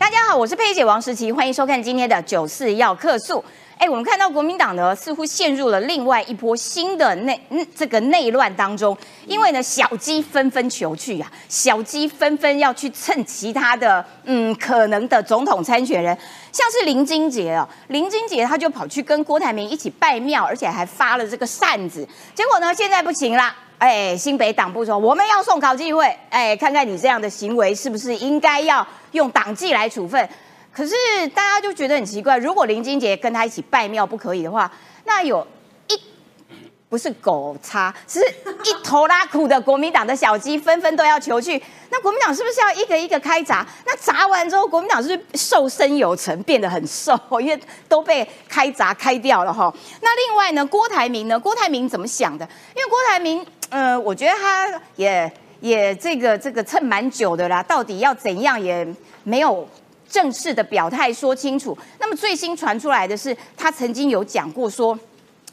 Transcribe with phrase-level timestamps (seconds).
[0.00, 3.44] 大家好，我是佩姐王时琪，欢迎收看今天的九四要客诉。
[3.76, 7.38] 哎，我们看到国民党呢，似乎陷入了另外一波新的内
[7.76, 16.16] 这个内乱当中，因为呢，小鸡纷纷求去啊，小鸡纷纷要去蹭其他的嗯可能的总统参选人，
[16.50, 23.54] 像是林金杰哦，林金杰他就跑去跟郭台铭一起拜庙，而且还发了这个扇子，结果呢，现在不行啦。
[23.80, 30.28] 哎，新北党部说我们要送考纪会，哎，看看你这样的行为是不是应该要用党纪来处分。
[30.70, 30.94] 可是
[31.34, 34.70] 大家就觉得很奇怪，如果林金杰跟他一起拜庙不可以的话，
[35.06, 35.46] 那有
[35.88, 35.98] 一
[36.90, 41.60] 不是狗叉，是一头拉苦的国民党的小鸡纷纷都要求去。
[41.88, 43.66] 那国民党是不是要一个一个开闸？
[43.86, 49.72] 那砸完之后，国民党是瘦身有成，变得很瘦，因为都被开闸开掉了哈。
[50.02, 51.38] 那另外呢，郭台铭呢？
[51.38, 52.48] 郭台铭怎么想的？
[52.76, 58.86] 因为郭台铭，呃，我觉得他也也这个这个蹭蛮久的啦，到底要怎样也
[59.24, 59.66] 没有。
[60.12, 61.78] 正式的表态说清楚。
[62.00, 64.98] 那么最新传出来的是，他曾经有讲过说，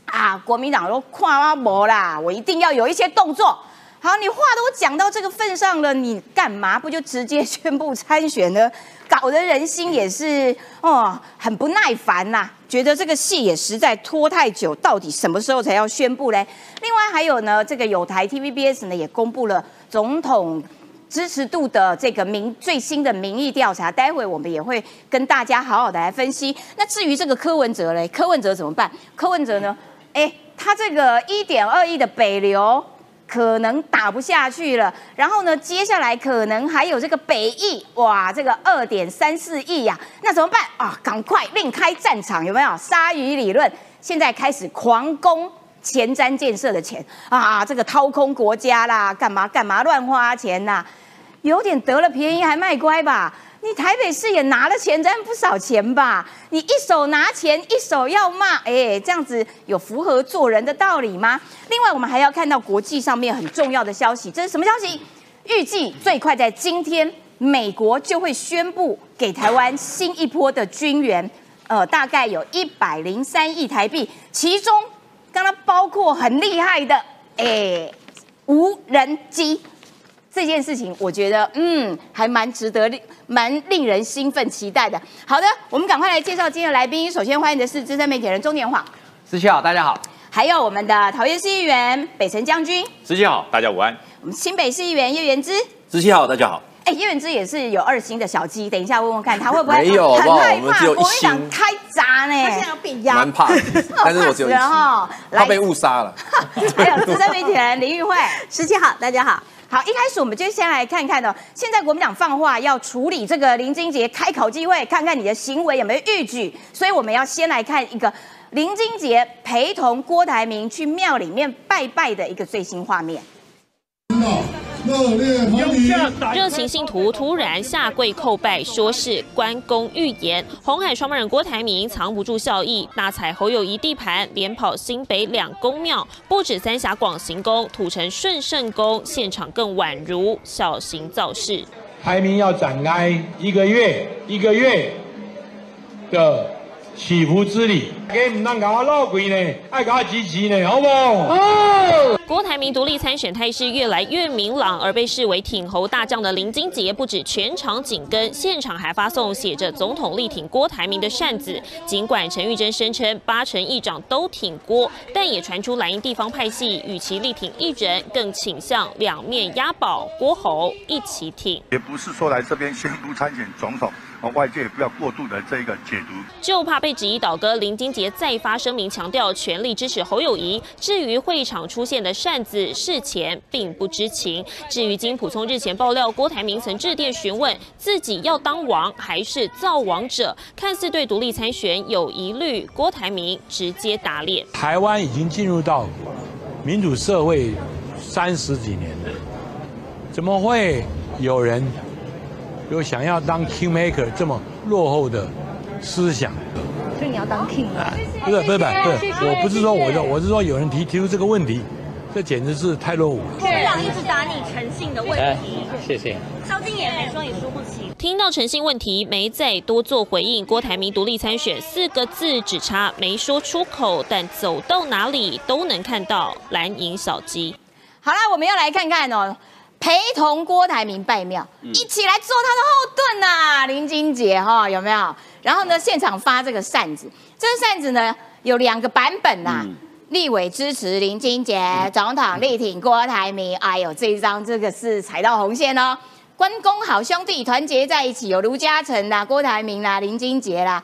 [0.05, 3.55] 啊，国民党都跨阿摩啦，我一定要有一些动作。
[3.99, 8.71] 好，你话都讲到这个份上了，你干嘛不就直接 宣布参选呢？
[9.07, 16.45] 搞得人心也是哦，很不耐烦呐，觉得这个戏也实在拖太久，到底什么时候才要宣布嘞？
[16.81, 20.63] 另外还有呢，这个有台 TVBS 呢也公布了总统。
[21.09, 26.53] 支持度的这个民最新的民意调查，待会我们也会跟大家好好的来分析。
[26.75, 28.91] 那至于这个柯文哲嘞，柯文哲怎么办？
[29.15, 29.77] 柯文哲呢？
[30.11, 32.85] 哎，他这个一点二亿的北流
[33.27, 34.93] 可能打不下去了。
[35.15, 40.97] 然后呢，接下来可能还有这个北翼，哇，这个二点三四亿呀，那怎么办啊？
[41.03, 42.77] 赶快另开战场，有没有？
[42.77, 45.51] 鲨鱼理论现在开始狂攻。
[45.79, 50.83] 前瞻建设的钱啊，这个掏空国家啦，干嘛干嘛乱花钱呐？
[51.43, 53.33] 有点得了便宜还卖乖吧？
[53.67, 56.25] 你台北市也拿了前瞻不少钱吧？
[56.51, 61.41] 你一手拿钱，一手要骂，哎，这样子有符合做人的道理吗？
[61.69, 65.01] 另外，我们还要看到国际上面很重要的消息，这是什么消息？
[65.43, 71.29] 预计最快在今天，美国就会宣布给台湾新一波的军援，
[71.67, 74.73] 呃，大概有一百零三亿台币，其中。
[75.29, 76.99] 刚刚包括很厉害的
[77.35, 77.93] 诶
[78.47, 79.61] 无人机
[80.37, 85.01] 这件事情，我觉得嗯还蛮值得令蛮令人兴奋期待的。
[85.25, 87.11] 好的，我们赶快来介绍今天的来宾。
[87.11, 88.85] 首先欢迎的是资深媒体人钟年华，
[89.27, 89.99] 十七好，大家好。
[90.29, 93.97] 还有我们的桃园市议员北辰将军，十七好，大家午安。
[94.21, 95.53] 我们新北市议员叶元之，
[95.91, 96.61] 十七好，大家好。
[96.83, 102.43] 哎，叶元之也是有二星的小鸡，等一下问问看他会不会没有，很害怕国民党开闸呢？
[102.43, 103.47] 他现在要变压，蛮怕，
[104.05, 104.61] 但是我只有一星，
[105.31, 106.13] 他被误杀了。
[106.77, 108.15] 还有资深媒体人林玉慧，
[108.51, 109.41] 十七好，大家好。
[109.69, 118.11] 好，一开始我们就先来看看呢，现在国民党放话要处理这个林俊杰开口机会，看看你的行为有没有预举，所以我们要先来看一个
[118.51, 123.21] 林俊杰陪同郭台铭去庙里面拜拜的一个最新画面。
[126.33, 130.43] 热情信徒突然下跪叩拜，说是关公预言。
[130.63, 141.63] 红海创办人郭台铭藏不住笑意，大踩侯友谊地盘，连跑新北两公庙，不止三峡广行宫、土城顺圣宫，现场更宛如小型造势。
[142.03, 143.09] 台铭要展开
[143.39, 144.93] 一个月一个月
[146.11, 146.56] 的。
[146.97, 150.87] 祈福之礼，给唔当搞闹鬼呢，爱搞支持呢，好不？
[150.87, 152.19] 哦。
[152.27, 161.61] 郭台铭独立参选态势越来越明朗，而被视为挺侯大将的林金杰不止全场紧跟，现场还发送写着“总统力挺郭台铭”的扇子。
[161.85, 171.61] 尽管陈玉珍声称八成议长都挺郭，但也传出蓝营地方派系与其力挺一人，更倾向两面押宝郭侯一起挺。
[171.71, 173.89] 也不是说来这边宣布参选总统。
[174.33, 177.55] 外界也不要过度的这个解读，就怕被指疑倒戈。
[177.55, 180.61] 林金杰再发声明强调全力支持侯友谊。
[180.79, 184.43] 至于会场出现的扇子，事前并不知情。
[184.69, 194.45] 至于金普聪日前爆料，郭台铭曾致电询问自己要当王还是造王者，看似对独立参选有疑虑，郭台铭直接打脸。
[194.51, 195.87] 台湾已经进入到
[196.63, 197.53] 民主社会
[197.99, 199.11] 三十几年了，
[200.11, 200.83] 怎么会
[201.19, 201.63] 有人？
[202.69, 205.27] 有想要当 king maker 这么落后的
[205.81, 206.33] 思想，
[206.97, 207.93] 所以你要当 king 啊？
[208.25, 211.61] 不是不是不是，我不是说我的，我是说有人提提出这个问题，
[212.13, 213.49] 这简直是太落伍了。
[213.49, 216.17] 院长一直打你诚信的问题，谢谢。
[216.45, 217.89] 萧敬也没说你输不起。
[217.97, 220.45] 听到诚信问题，没再多做回应。
[220.45, 227.55] 郭台铭独立参选四个字只差没说出口，但走到哪里都能看到蓝营小鸡。
[228.01, 229.35] 好啦，我们要来看看哦。
[229.79, 233.65] 陪同郭台铭拜庙，一起来做他的后盾呐。
[233.67, 235.15] 林金杰哈有没有？
[235.41, 239.65] 然后呢，现场发这个扇子，这个扇子呢有两个版本呐。
[240.09, 241.61] 立委支持林金杰，
[241.93, 243.57] 总统力挺郭台铭。
[243.57, 245.97] 哎呦，这一张这个是踩到红线哦。
[246.37, 250.81] 关公好兄弟团结在一起，有卢嘉诚啦、郭台铭啦、林金杰啦。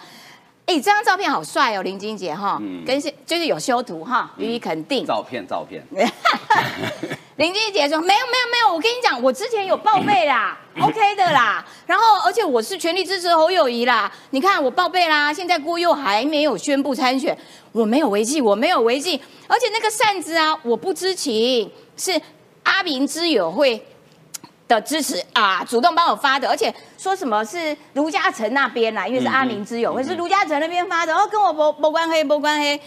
[0.65, 5.05] 哎，这张照片好帅哦，林金杰哈，跟是就是有修图哈，予以肯定。
[5.05, 5.81] 照片，照片。
[7.38, 11.65] 林俊杰说：“没有，没有，没有，我跟你讲，我之前有报备啦， OK 的啦。
[11.88, 14.12] 然后，而且我是全力支持侯友谊啦。
[14.30, 17.35] 你看我报备啦，现在郭佑还没有宣布参选，
[17.71, 19.19] 我没有违纪，我没有违纪。
[19.47, 22.21] 而且那个扇子啊，我不知情，是
[22.63, 23.83] 阿明之友会。”
[24.65, 32.79] 的支持啊，主动帮我发的，而且说什么是卢嘉诚那边啦，因为是阿明之友，会是卢嘉诚那边发的，哦，跟我不不关黑不关黑。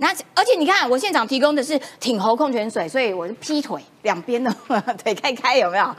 [0.00, 4.50] 那而且你看，我现场提供的是挺喉矿泉水，所以我是劈腿两边的
[5.04, 5.94] 腿开开，有没有？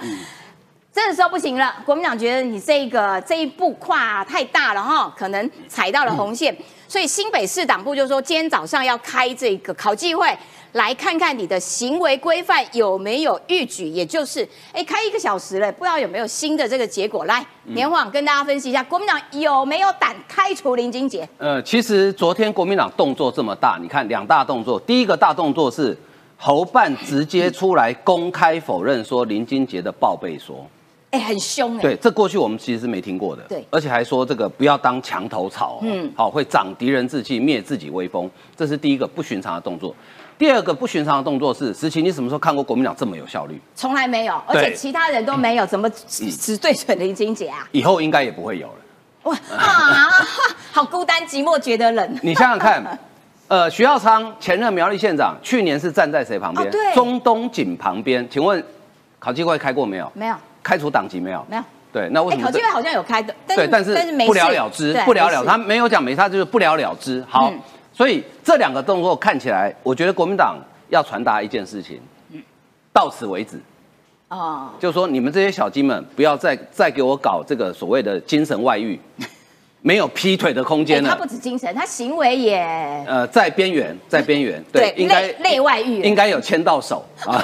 [0.91, 6.55] 这个时候不行了，国民党觉得你这个这一步跨太大了哈，可能踩到了红线，
[6.87, 10.35] 所以新北市党部就说今天早上要开这个考纪会。
[10.73, 17.25] 来看看你的行为规范有没有逾矩，也就是，哎，开一个小时了，不知道有没有新的这个结果。
[17.25, 21.27] 来，年晃跟大家分析一下，国民党有没有胆开除林金杰？
[21.37, 25.97] 呃，其实昨天国民党动作这么大，你看两大动作，第一个大动作是
[26.37, 30.65] 侯办直接出来公开否认说林金杰的报备说，
[31.09, 31.81] 哎，很凶哎。
[31.81, 33.43] 对，这过去我们其实是没听过的。
[33.49, 39.93] 对，而且还说这个不要当墙头草，嗯，好，会长敌人志气，灭自己威风，这是第一个不寻常的动作。
[40.41, 43.61] 第二个不寻常的动作是，石奇，你什么时候看过国民党这么有效率？
[43.75, 47.59] 从来没有，而且其他人都没有，怎么只只对准林金姐啊？
[47.73, 48.73] 以后应该也不会有了。
[49.25, 50.09] 哇啊，
[50.73, 52.19] 好孤单寂寞，觉得冷。
[52.23, 52.83] 你想想看，
[53.49, 56.67] 呃，徐耀昌前任苗栗县长，去年是站在谁旁边？
[56.71, 58.27] 对，中东锦旁边。
[58.27, 58.63] 请问
[59.19, 60.11] 考纪会开过没有？
[60.15, 60.35] 没有。
[60.63, 61.45] 开除党籍没有？
[61.47, 61.63] 没有。
[61.93, 62.45] 对，那为什么？
[62.47, 63.93] 考纪会好像有开的，对，但是
[64.25, 67.23] 不了了之，不了了，他没有讲没他就是不了了之。
[67.29, 67.53] 好，
[67.93, 70.57] 所以这两个动作看起来，我觉得国民党。
[70.91, 72.01] 要传达一件事情，
[72.91, 73.57] 到此为止，
[74.27, 78.99] 哦，就是说你们这些小鸡们不要再再给我搞这个所谓的精神外遇，
[79.81, 81.09] 没有劈腿的空间了。
[81.09, 82.57] 他不止精神，他行为也
[83.07, 87.41] 呃在边缘，在边缘， 对，应该内外遇，应该有牵到手啊。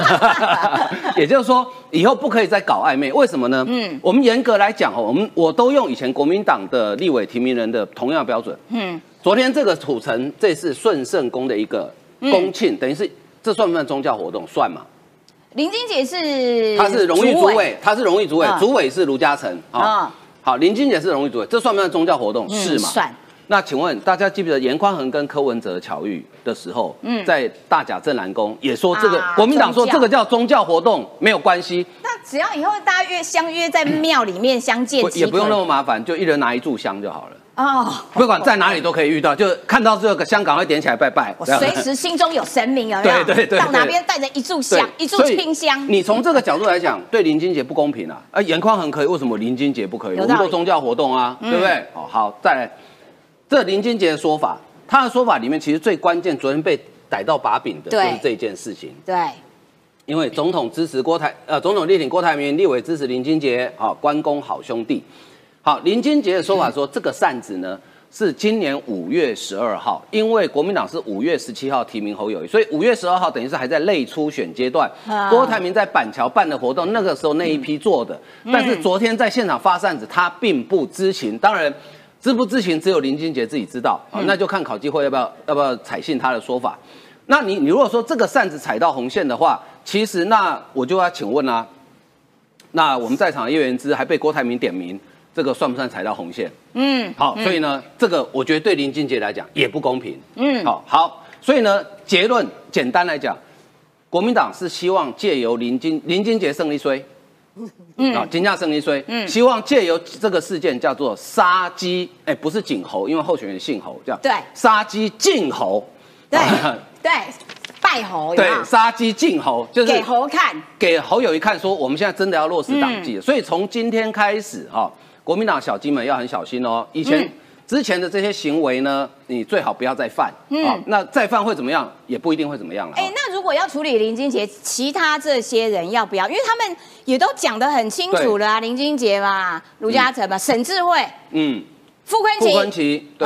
[1.16, 3.66] 也就是说，以后不可以再搞暧昧，为什么呢？
[3.70, 8.54] 嗯，我们严格来讲哦，我们我都用以前国民党的立委提名人的同样标准。
[8.68, 13.10] 嗯，昨天这个土城，这是顺圣宫的一个公庆，等于是。
[13.44, 14.46] 这算不算宗教活动？
[14.46, 14.82] 算嘛。
[15.54, 20.14] 林金姐是，他是荣誉主委，他是荣誉主委，主委是卢嘉诚啊。
[20.42, 22.50] 好，林金姐是荣誉主委，这算不算宗教活动？
[22.50, 22.90] 是嘛？
[22.90, 23.16] 算。
[23.48, 31.86] 那请问大家记不记得严宽恒跟柯文哲巧遇的时候，嗯在大甲镇南宫也说这个国民党说这个叫宗教活动没有关系。
[32.04, 37.38] 那只要以后大家约相约在庙里面相见，也不用那么麻烦，就一人拿一炷香就好了。
[37.56, 41.34] 哦，不管在哪里都可以遇到，就看到这个香港会点起来拜拜。
[41.40, 43.24] 我随时心中有神明，有没有？
[43.24, 45.84] 对对对，到哪边带着一炷香，一炷清香。
[45.92, 48.22] 你从这个角度来讲，对林金杰不公平啊！
[48.30, 50.20] 啊，严宽恒可以，为什么林金杰不可以？
[50.20, 51.84] 我们做宗教活动啊，对不对？
[51.96, 52.72] 哦，好，再来，
[53.50, 54.58] 这林俊杰的说法，
[54.88, 56.78] 他的说法里面其实最关键，昨天被
[57.10, 58.92] 逮到把柄的就是这件事情。
[59.06, 59.16] 对，
[60.06, 65.02] 因为总统支持郭台，呃，总统力挺郭台铭，立委支持林俊杰，啊，关公好兄弟。
[65.62, 67.80] 好，林俊杰的说法说，这个扇子呢？
[68.10, 74.90] 是今年五月十二号，因为国民党是五月十七号提名侯友谊，所以五月十二号等于是还在内初选阶段。
[75.30, 81.38] 郭台铭在板桥办的活动，那个时候那一批做的，但是昨天在现场发扇子，他并不知情。
[81.38, 81.72] 当然，
[82.22, 84.00] 知不知情只有林俊杰自己知道。
[84.26, 86.78] 那就看考纪会要不要要不要采信他的说法。
[87.28, 91.68] 那你你如果说这个扇子踩到红线的话，其实那我就要请问啦，
[92.72, 95.00] 那我们在场的叶元之还被郭台铭点名。
[95.36, 96.52] 这个算不算踩到红线？
[96.74, 100.20] 嗯，好，所以呢，这个我觉得对林俊杰来讲也不公平。
[100.34, 103.38] 嗯，好，好，所以呢，结论简单来讲，
[104.10, 107.00] 国民党是希望借由林金林俊杰胜利衰，
[107.98, 115.88] 嗯，啊，金价胜利衰，嗯，希望借由这个事件叫做杀鸡，哎，不是儆猴，因为候选人姓侯，这样对，杀鸡儆猴，
[116.30, 116.40] 对
[117.02, 117.12] 对，
[117.82, 124.92] 拜侯，对，杀鸡儆猴， 就是给侯看，给侯友一看，说我们现在真的要落实党纪，所以从今天开始，哈。
[125.24, 126.88] 国民党小鸡们要很小心哦！
[126.94, 127.30] 以前
[127.68, 130.32] 之前的这些行为呢，你最好不要再犯。
[130.48, 131.92] 嗯，那再犯会怎么样？
[132.08, 132.96] 也不一定会怎么样了。
[133.48, 136.28] 果要处理林俊杰，其他这些人要不要？
[136.28, 141.02] 因为他们也都讲得很清楚了啊，林俊杰嘛，卢嘉诚嘛，沈智慧，
[141.32, 141.64] 嗯，
[142.04, 143.26] 傅昆奇，傅昆奇，对，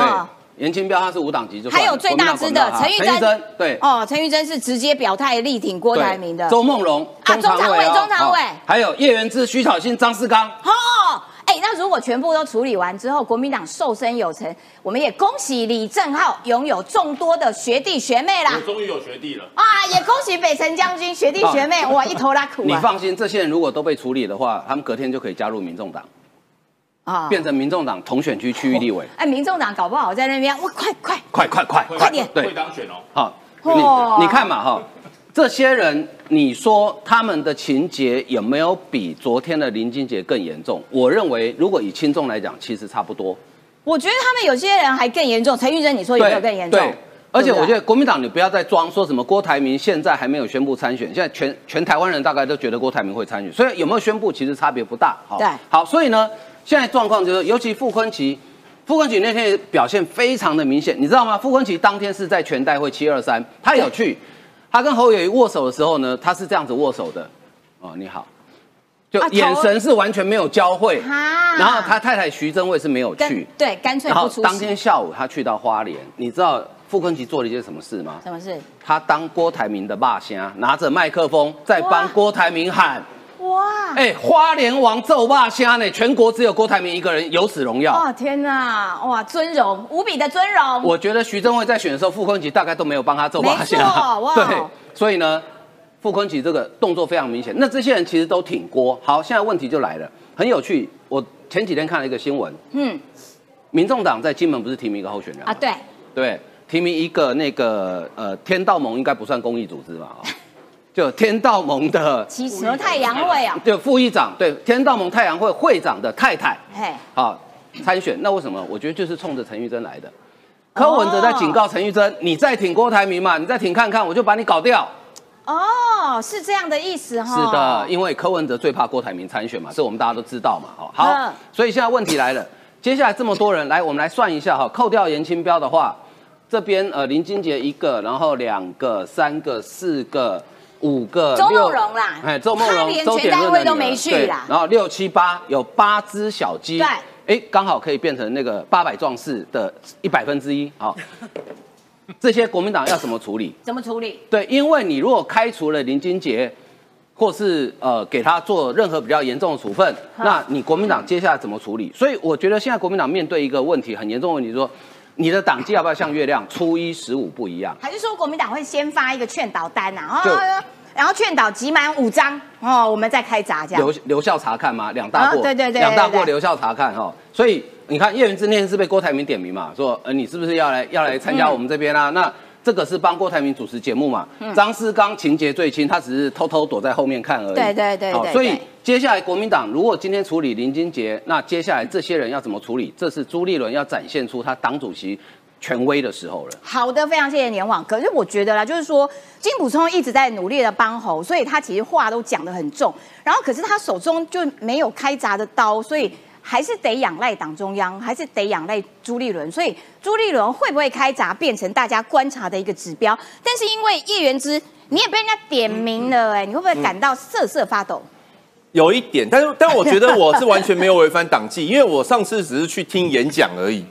[0.57, 6.47] 严清标他是无党籍就还有最大支的陈玉珍，对，哦，陈玉珍是直接表态力挺郭台铭的。
[6.51, 10.47] 周梦荣，啊，中常委，中常委，还有叶元之、徐巧芯、张世刚。
[10.47, 11.19] 哦，
[11.51, 18.53] 哎，那如果全部都处理完之后，国民党瘦身有成，我们也恭喜李正浩拥有众多的学弟学妹啦。
[18.65, 19.63] 终于有学弟了啊！
[19.93, 22.65] 也恭喜北辰将军学弟学妹，哇，一头拉苦啊！
[22.65, 26.01] 你放心，这些人如果都被处理的话，他们隔天就可以加入民众党。
[27.03, 29.05] 啊，变成民众党同选区区域立委。
[29.17, 33.01] 哎，民众党搞不好在那边，我，快快快快快快点，对，会当选哦。
[33.13, 33.33] 好，
[34.17, 34.81] 你你看嘛哈，
[35.33, 40.81] 这些人，你说他们的情节有没有比昨天的林金杰更严重？
[40.89, 43.35] 我认为，如果以轻重来讲，其实差不多。
[43.83, 45.57] 我觉得他们有些人还更严重。
[45.57, 46.79] 陈玉珍，你说有没有更严重？
[46.79, 46.93] 对，
[47.31, 55.17] 而且我觉得国民党，你不要再装说什么郭台铭现在还没有宣布参选，现在全全台湾人大概都觉得郭台铭会参选，所以有没有宣布其实差别不大。
[55.27, 56.29] 好，对，好，所以呢。
[56.63, 58.37] 现在状况就是，尤其傅昆奇，
[58.85, 61.35] 傅昆奇那天表现非常的明显，你知道吗？
[61.35, 64.15] 傅昆奇当天是在全代会七二三，他有去，
[64.71, 67.29] 他跟侯友谊握手的时候呢，他是这样子握手的，
[67.81, 68.25] 哦，你好，
[69.11, 74.41] 就眼神是完全没有交汇，然后他太太徐正惠是没有去，对，干脆不出。
[74.41, 78.21] 当天下午他去到花莲，你知道傅昆奇做了一件什么事吗？
[78.23, 78.59] 什么事？
[78.83, 83.03] 他当郭台铭的霸虾，拿着麦克风在帮郭台铭喊。
[83.41, 83.93] 哇！
[83.95, 85.89] 哎，花莲王奏霸虾呢？
[85.91, 87.93] 全国只有郭台铭一个人有此荣耀。
[87.93, 89.03] 哇，天哪！
[89.03, 90.83] 哇，尊荣无比的尊荣。
[90.83, 93.79] 我觉得徐正惠在选的时候，傅昆萁大概都没有帮他奏霸虾。
[94.19, 94.35] 哇！
[94.35, 94.45] 对，
[94.93, 95.41] 所以呢，
[95.99, 97.53] 傅昆萁这个动作非常明显。
[97.57, 98.99] 那这些人其实都挺郭。
[99.03, 100.89] 好，现在问题就来了，很有趣。
[101.09, 102.99] 我前几天看了一个新闻，嗯，
[103.71, 105.53] 民众党在金门不是提名一个候选人啊？
[105.53, 105.73] 对，
[106.15, 110.15] 对，提名一个那个呃天道盟，应该不算公益组织吧？
[110.93, 117.39] 就天道盟的其实太阳会啊，就副议长对天道盟太阳会会长的太太，嘿，好
[117.85, 118.61] 参选，那为什么？
[118.69, 120.11] 我觉得就是冲着陈玉珍来的。
[120.73, 124.85] 柯文哲在警告陈玉珍，你再挺郭台铭嘛，你再挺看看，我就把你搞掉。
[125.45, 127.35] 哦，是这样的意思哈。
[127.35, 130.69] 是的，因为柯文哲最怕郭台铭参选嘛，这我们大家都知道嘛。
[130.75, 132.45] 好，好，所以现在问题来了，
[132.81, 135.95] 接下来这么多人来，我们来算一下哈，扣掉严清标的话，
[136.49, 140.43] 这边呃林金杰一个，然后两个、三个、四个。
[140.81, 144.45] 五个周梦荣啦，哎，周梦荣、周典论都没去啦。
[144.49, 146.87] 然后六七八有八只小鸡，对，
[147.27, 150.71] 哎，刚好可以变成那个八百壮士的一百分之一。
[150.77, 150.95] 好，
[152.19, 153.55] 这些国民党要怎么处理？
[153.63, 154.19] 怎么处理？
[154.29, 156.51] 对，因为你如果开除了林金杰，
[157.15, 161.91] 或是呃给他做任何比较严重的处分，那你国民党接下来怎么处理？
[161.95, 164.69] 所以我觉得现在国民党面对一个问题，很严重的问题，说。
[165.15, 167.75] 你的党纪要不要像月亮初一十五不一样？
[167.81, 170.23] 还是说国民党会先发一个劝导单啊？
[170.93, 173.81] 然后劝导集满五张哦，我们再开闸这样。
[173.81, 174.91] 留留校查看吗？
[174.91, 177.13] 两大过，对对对，两大过留校查看哈。
[177.31, 182.09] 所以你看叶元之那天是被郭台铭点名嘛，说呃你是不是要来要来参加我们这边啊？
[182.09, 182.31] 那
[182.63, 184.27] 这个是帮郭台铭主持节目嘛？
[184.55, 187.55] 张思刚情节最轻，他只是偷偷躲在后面看而已。
[187.55, 188.33] 对对对对。
[188.33, 192.93] 所以接下来国民党如果今天处理林金杰，那接下来这些人要怎么处理？
[192.95, 195.19] 这是朱立伦要展现出他党主席。
[195.63, 196.51] 权威的时候了。
[196.63, 197.85] 好的，非常谢谢年网。
[197.85, 199.07] 可是我觉得啦，就是说
[199.39, 202.91] 金普聪一直在努力的帮侯，所以他其实话都讲得很重。
[203.23, 209.51] 然后可是他手中就没有开闸的刀，所以还是得仰赖党中央，还是得仰赖朱立伦。
[209.51, 213.17] 所以朱立伦会不会开闸，变成大家观察的一个指标。
[213.43, 218.01] 但是因为叶元之，你也被人家点名了，哎，你会不会感到瑟瑟发抖？
[218.73, 223.85] 有一点，但是但我觉得我是完全没有违反党纪，因为我上次只是去听演讲而已。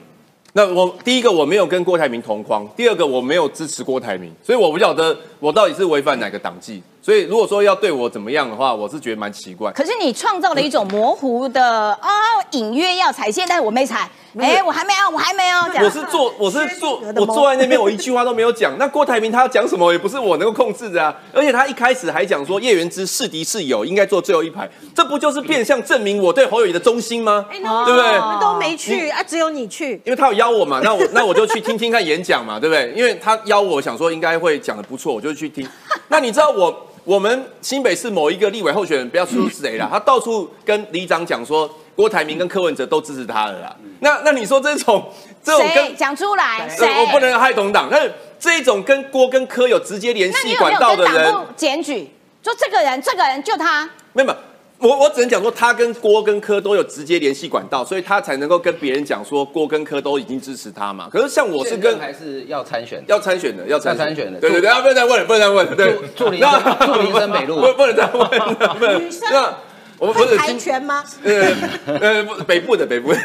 [0.54, 6.83] 那我第一个我没有跟郭台铭同框，第二个我没有支持郭台铭，所以我不晓得我到底是违反哪个党纪。
[7.02, 9.73] 所以如果说要对我怎么样的话，我是觉得蛮奇怪。
[9.73, 12.09] 可是你创造了一种模糊的啊，
[12.52, 14.09] 隐约要踩线，但是我没踩。
[14.38, 15.85] 哎，我还没有，我还没有。
[15.85, 18.78] 我是坐，我是坐， 我坐在那边，我一句话都没有讲。
[18.78, 21.12] 那郭台铭他要讲什么，也不是我能够控制的啊。
[21.33, 27.45] 而且他一开始还讲说叶元之是敌是友，应该坐最后一排，这不就是变相证明我对侯友谊的忠心吗？
[27.50, 27.66] 对不
[28.00, 28.19] 对？
[28.21, 30.00] 我们都没去啊，只有你去。
[30.04, 32.92] 因为他有邀我嘛，那我那我就去听听看演讲嘛，对不对？
[32.95, 35.66] 因为他邀我想说应该会讲的不错，我就去听。
[36.09, 36.87] 那你知道我？
[37.02, 43.75] 我们新北市某一个立委候选人，不要说是谁了， 他到处跟里长讲说，郭台铭跟柯文哲都支持他了啦。
[44.00, 45.11] 那那你说这种
[45.42, 47.88] 这种跟讲出来，我不能害同党。
[47.90, 52.11] 但是这一种跟郭跟柯有直接联系管道的人，检举
[52.44, 54.37] 说这个人，这个人就他，没有。
[54.81, 61.07] 我我只能讲说，他跟郭跟柯都有直接联系管道，所以他才能够跟别人讲说，郭跟柯都已经支持他嘛。
[61.13, 64.41] 可是像我是跟还是要参选，要参选的，要参参选的。
[64.41, 65.77] 对对对，不能再问了，不能再问了。
[65.77, 66.43] 对，祝林
[66.87, 68.69] 祝林生北路，不不能再问了。
[69.31, 69.55] 那
[69.99, 71.05] 我们不是会跆今拳吗？
[71.23, 73.21] 呃呃不北部的北部的，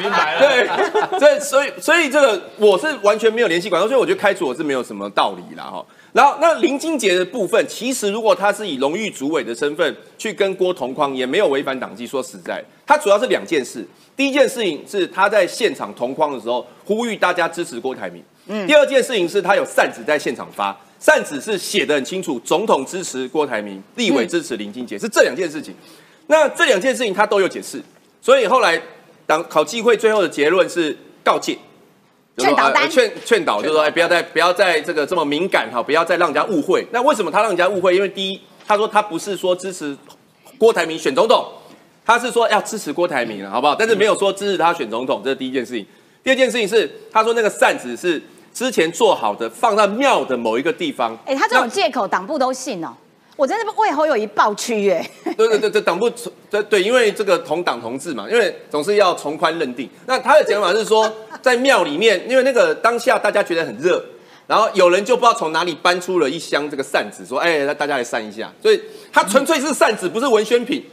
[0.00, 0.40] 明白了。
[0.40, 5.84] 对，所以所以所以这个我是完全没有联系管道，所以我觉得开除我是没有什么道理啦哈。
[6.18, 12.04] 然后那林金杰的部分，其实如果他是以荣誉主委的身份去跟郭同框，也没有违反党纪。
[12.04, 13.86] 说实在，他主要是两件事。
[14.16, 18.20] 第一件事情是他在现场同框的时候呼吁大家支持郭台铭。
[18.48, 18.66] 嗯。
[18.66, 25.72] 第二件事情是他有扇子在现场发，扇子是写的很清楚，总统支持郭台铭，立委支持林金杰，是这两件事情。
[26.26, 27.80] 那这两件事情他都有解释，
[28.20, 28.82] 所以后来
[29.24, 31.56] 党考纪会最后的结论是告诫。
[32.38, 36.86] 劝导劝劝导，就是说，哎，不要再不要再这个这么敏感哈，不要再让人家误会。
[36.92, 37.94] 那为什么他让人家误会？
[37.94, 39.96] 因为第一，他说他不是说支持
[40.56, 41.44] 郭台铭选总统，
[42.04, 43.74] 他是说要支持郭台铭了，好不好？
[43.74, 45.84] 但是没有说支持他选总统，这是第一件事情。
[46.22, 51.16] 第二件事情是，他说那个扇子是之前做好的，放在庙的某一个地方。
[51.24, 52.94] 哎，他这种借口党部都信哦，
[53.38, 55.10] 我真的为侯友谊抱屈耶。
[55.22, 56.10] 对对对对，党部
[56.50, 59.88] 对对，因为这个同党同志嘛，因为总是要从宽认定。
[60.06, 61.08] 那他的讲法是说，
[61.40, 64.04] 在庙里面，因为那个当下大家觉得很热，
[64.48, 70.84] 然后有人就不知道从哪里搬出了一箱这个扇子，说：“哎，那大家来扇一下。”所以他纯粹是扇子，不是文宣品，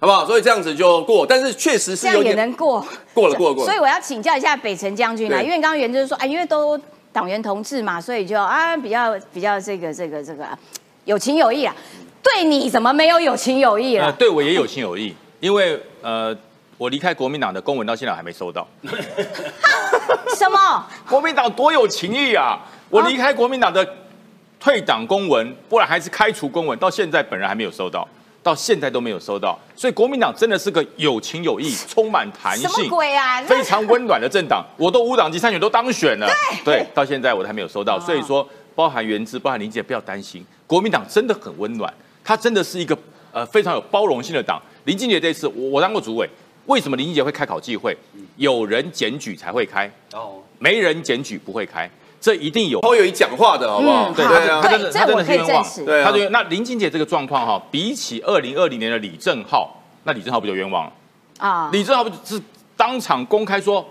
[0.00, 0.24] 好不好？
[0.24, 2.80] 所以这样子就过，但是确实是有点能过，
[3.12, 6.80] 过了过了过了所以我要请教一下北辰将军啦，因为刚刚袁就是说，哎，因为都
[7.12, 10.58] 党员同志嘛，所以就啊比较比较这个这个这个啊
[11.04, 11.74] 有情有义啊。
[12.22, 14.12] 对你怎么没有有情有义呃，了？
[14.12, 16.34] 对我也有情有义，因为呃，
[16.78, 18.66] 我离开国民党的公文到现在还没收到。
[20.36, 20.86] 什么？
[21.08, 22.60] 国民党多有情义啊！
[22.88, 23.86] 我离开国民党的
[24.60, 28.06] 退党公文，不然还是开除公文，到现在本人还没有收到，
[28.40, 29.58] 到现在都没有收到。
[29.74, 33.42] 所以国民党真的是个有情有义、充满弹什么性、鬼啊？
[33.42, 34.64] 非常温暖的政党。
[34.78, 36.28] 我都无党籍参选都当选了，
[36.64, 37.98] 对对，到现在我都还没有收到。
[37.98, 41.92] 所以说，包含原资、包含林姐，不要担心，国民党真的很温暖，
[42.24, 42.96] 它真的是一个
[43.30, 44.58] 呃非常有包容性的党。
[44.84, 46.26] 林俊杰这次我我当过主委，
[46.64, 47.94] 为什么林俊杰会开考纪会？
[48.38, 51.86] 有人检举才会开，哦，没人检举不会开，
[52.18, 52.80] 这一定有。
[52.80, 54.08] 侯友谊讲话的好不好？
[54.08, 55.84] 嗯对对啊他，真的他真对这我可以的是冤枉证实。
[55.84, 60.92] 对啊他就那林俊杰这个状况哈，比起二零二零年的李正浩，那李正浩不就冤枉了？
[61.36, 62.40] 啊，李正浩不是
[62.78, 63.86] 当场公开说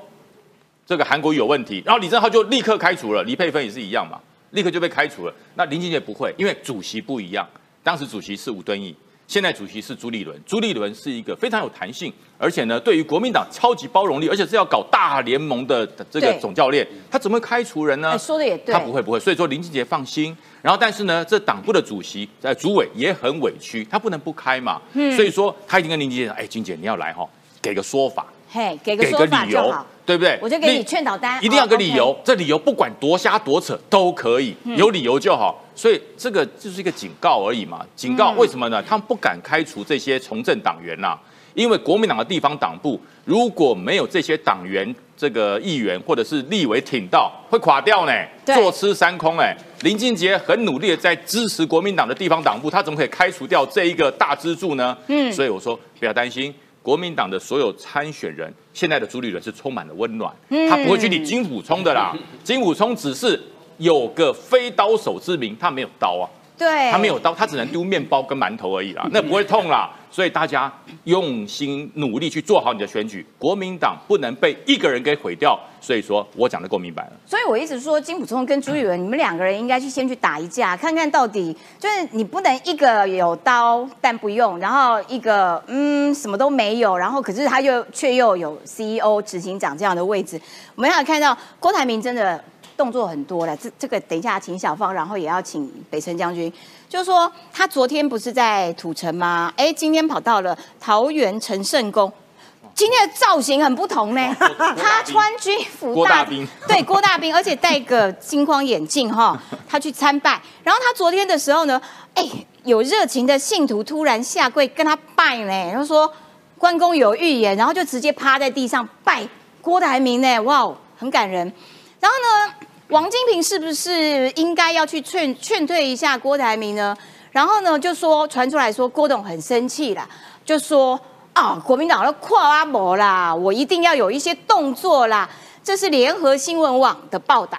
[0.88, 4.20] 这个韩国瑜有问题，然后李正浩就立刻开除了，李佩芬也是一样嘛，
[4.52, 5.34] 立刻就被开除了。
[5.56, 7.48] 那林俊杰不会，因为主席不一样，
[7.84, 8.96] 当时主席是吴敦义。
[9.28, 18.12] 现在主席是朱立伦，朱立伦是一个非常有弹性，而且呢，对于国民党超级包容力，而且是要搞大联盟的这个对总教练，他怎么会开除人呢？
[18.12, 20.36] 哎说的也对他不会不会，所以说林俊杰放心。
[20.62, 27.26] 然后但是呢，这党部的主席在主委也很委屈，他不能不开嘛，嗯所以说他已经跟林俊杰讲，哎，俊杰你要来哈，
[27.62, 29.74] 给个说法，嘿，给个给个理由
[30.06, 30.38] 对不对？
[30.42, 32.18] 我就给你劝导单一定要有个哦理由。
[32.24, 35.64] 这理由不管多瞎多扯都可以，有理由就好。
[35.74, 37.86] 所以这个就是一个警告而已嘛。
[37.96, 38.84] 警告嗯为什么呢？
[38.84, 41.18] 他们不敢开除这些从政党员呐、
[41.54, 48.12] 因为国民党的地方党部如果没有这些党员、这个议员或者是立委挺到，会垮掉呢，
[48.46, 49.56] 坐吃山空哎。
[49.82, 54.96] 林俊杰很努力的在支持国民党的地方党部，他怎么可以开除掉这一个大支柱呢？
[55.08, 56.54] 嗯所以我说不要担心。
[56.84, 62.16] 国民党的所有参选人，现在的朱立伦是充满了温暖，嗯他不会去理金溥聪的啦。
[62.44, 63.40] 金溥聪只是
[63.78, 66.26] 有个非刀手之名，他没有刀啊，
[66.58, 69.92] 对，他没有刀，他只能丢面包跟馒头而已啦，那不会痛啦。
[70.12, 70.72] 所以大家
[71.06, 75.58] 用心努力去做好你的选举，国民党不能被一个人给毁掉。
[75.80, 77.14] 所以说我讲的够明白了。
[77.26, 90.40] 所以我一直说金普聪跟朱立伦，你们两个人应该去先去打一架，看看到底就是你不能一个有刀但不用，然后一个嗯什么都没有，然后可是他又却又有 CEO 执行长这样的位置。
[90.76, 92.44] 我们要看到郭台铭真的
[92.78, 96.52] 动作很多了，这这个等一下请小芳，然后也要请北辰将军，
[96.92, 99.50] 就是说他昨天不是在土城吗？
[99.56, 102.12] 哎，今天跑到了桃园陈胜宫。
[102.76, 104.36] 今天的造型很不同呢，
[104.78, 110.42] 他穿军服郭大兵对郭大兵，而且戴个金框眼镜哈，他去参拜。
[110.66, 111.82] 然后他昨天的时候呢，
[112.14, 112.30] 哎，
[112.66, 116.12] 有热情的信徒突然下跪跟他拜呢，然后说
[116.58, 119.26] 关公有预言，然后就直接趴在地上拜
[119.62, 121.50] 郭台铭呢，哇，哦很感人。
[122.02, 122.54] 然后呢，
[122.92, 126.96] 王金平是不是应该要去劝劝退一下郭台铭呢？
[127.32, 130.06] 然后呢，就说传出来说郭董很生气啦，
[130.44, 131.00] 就说
[131.32, 135.30] 啊，国民党要跨阿摩啦，我一定要有一些动作啦。
[135.64, 137.58] 这是联合新闻网的报道。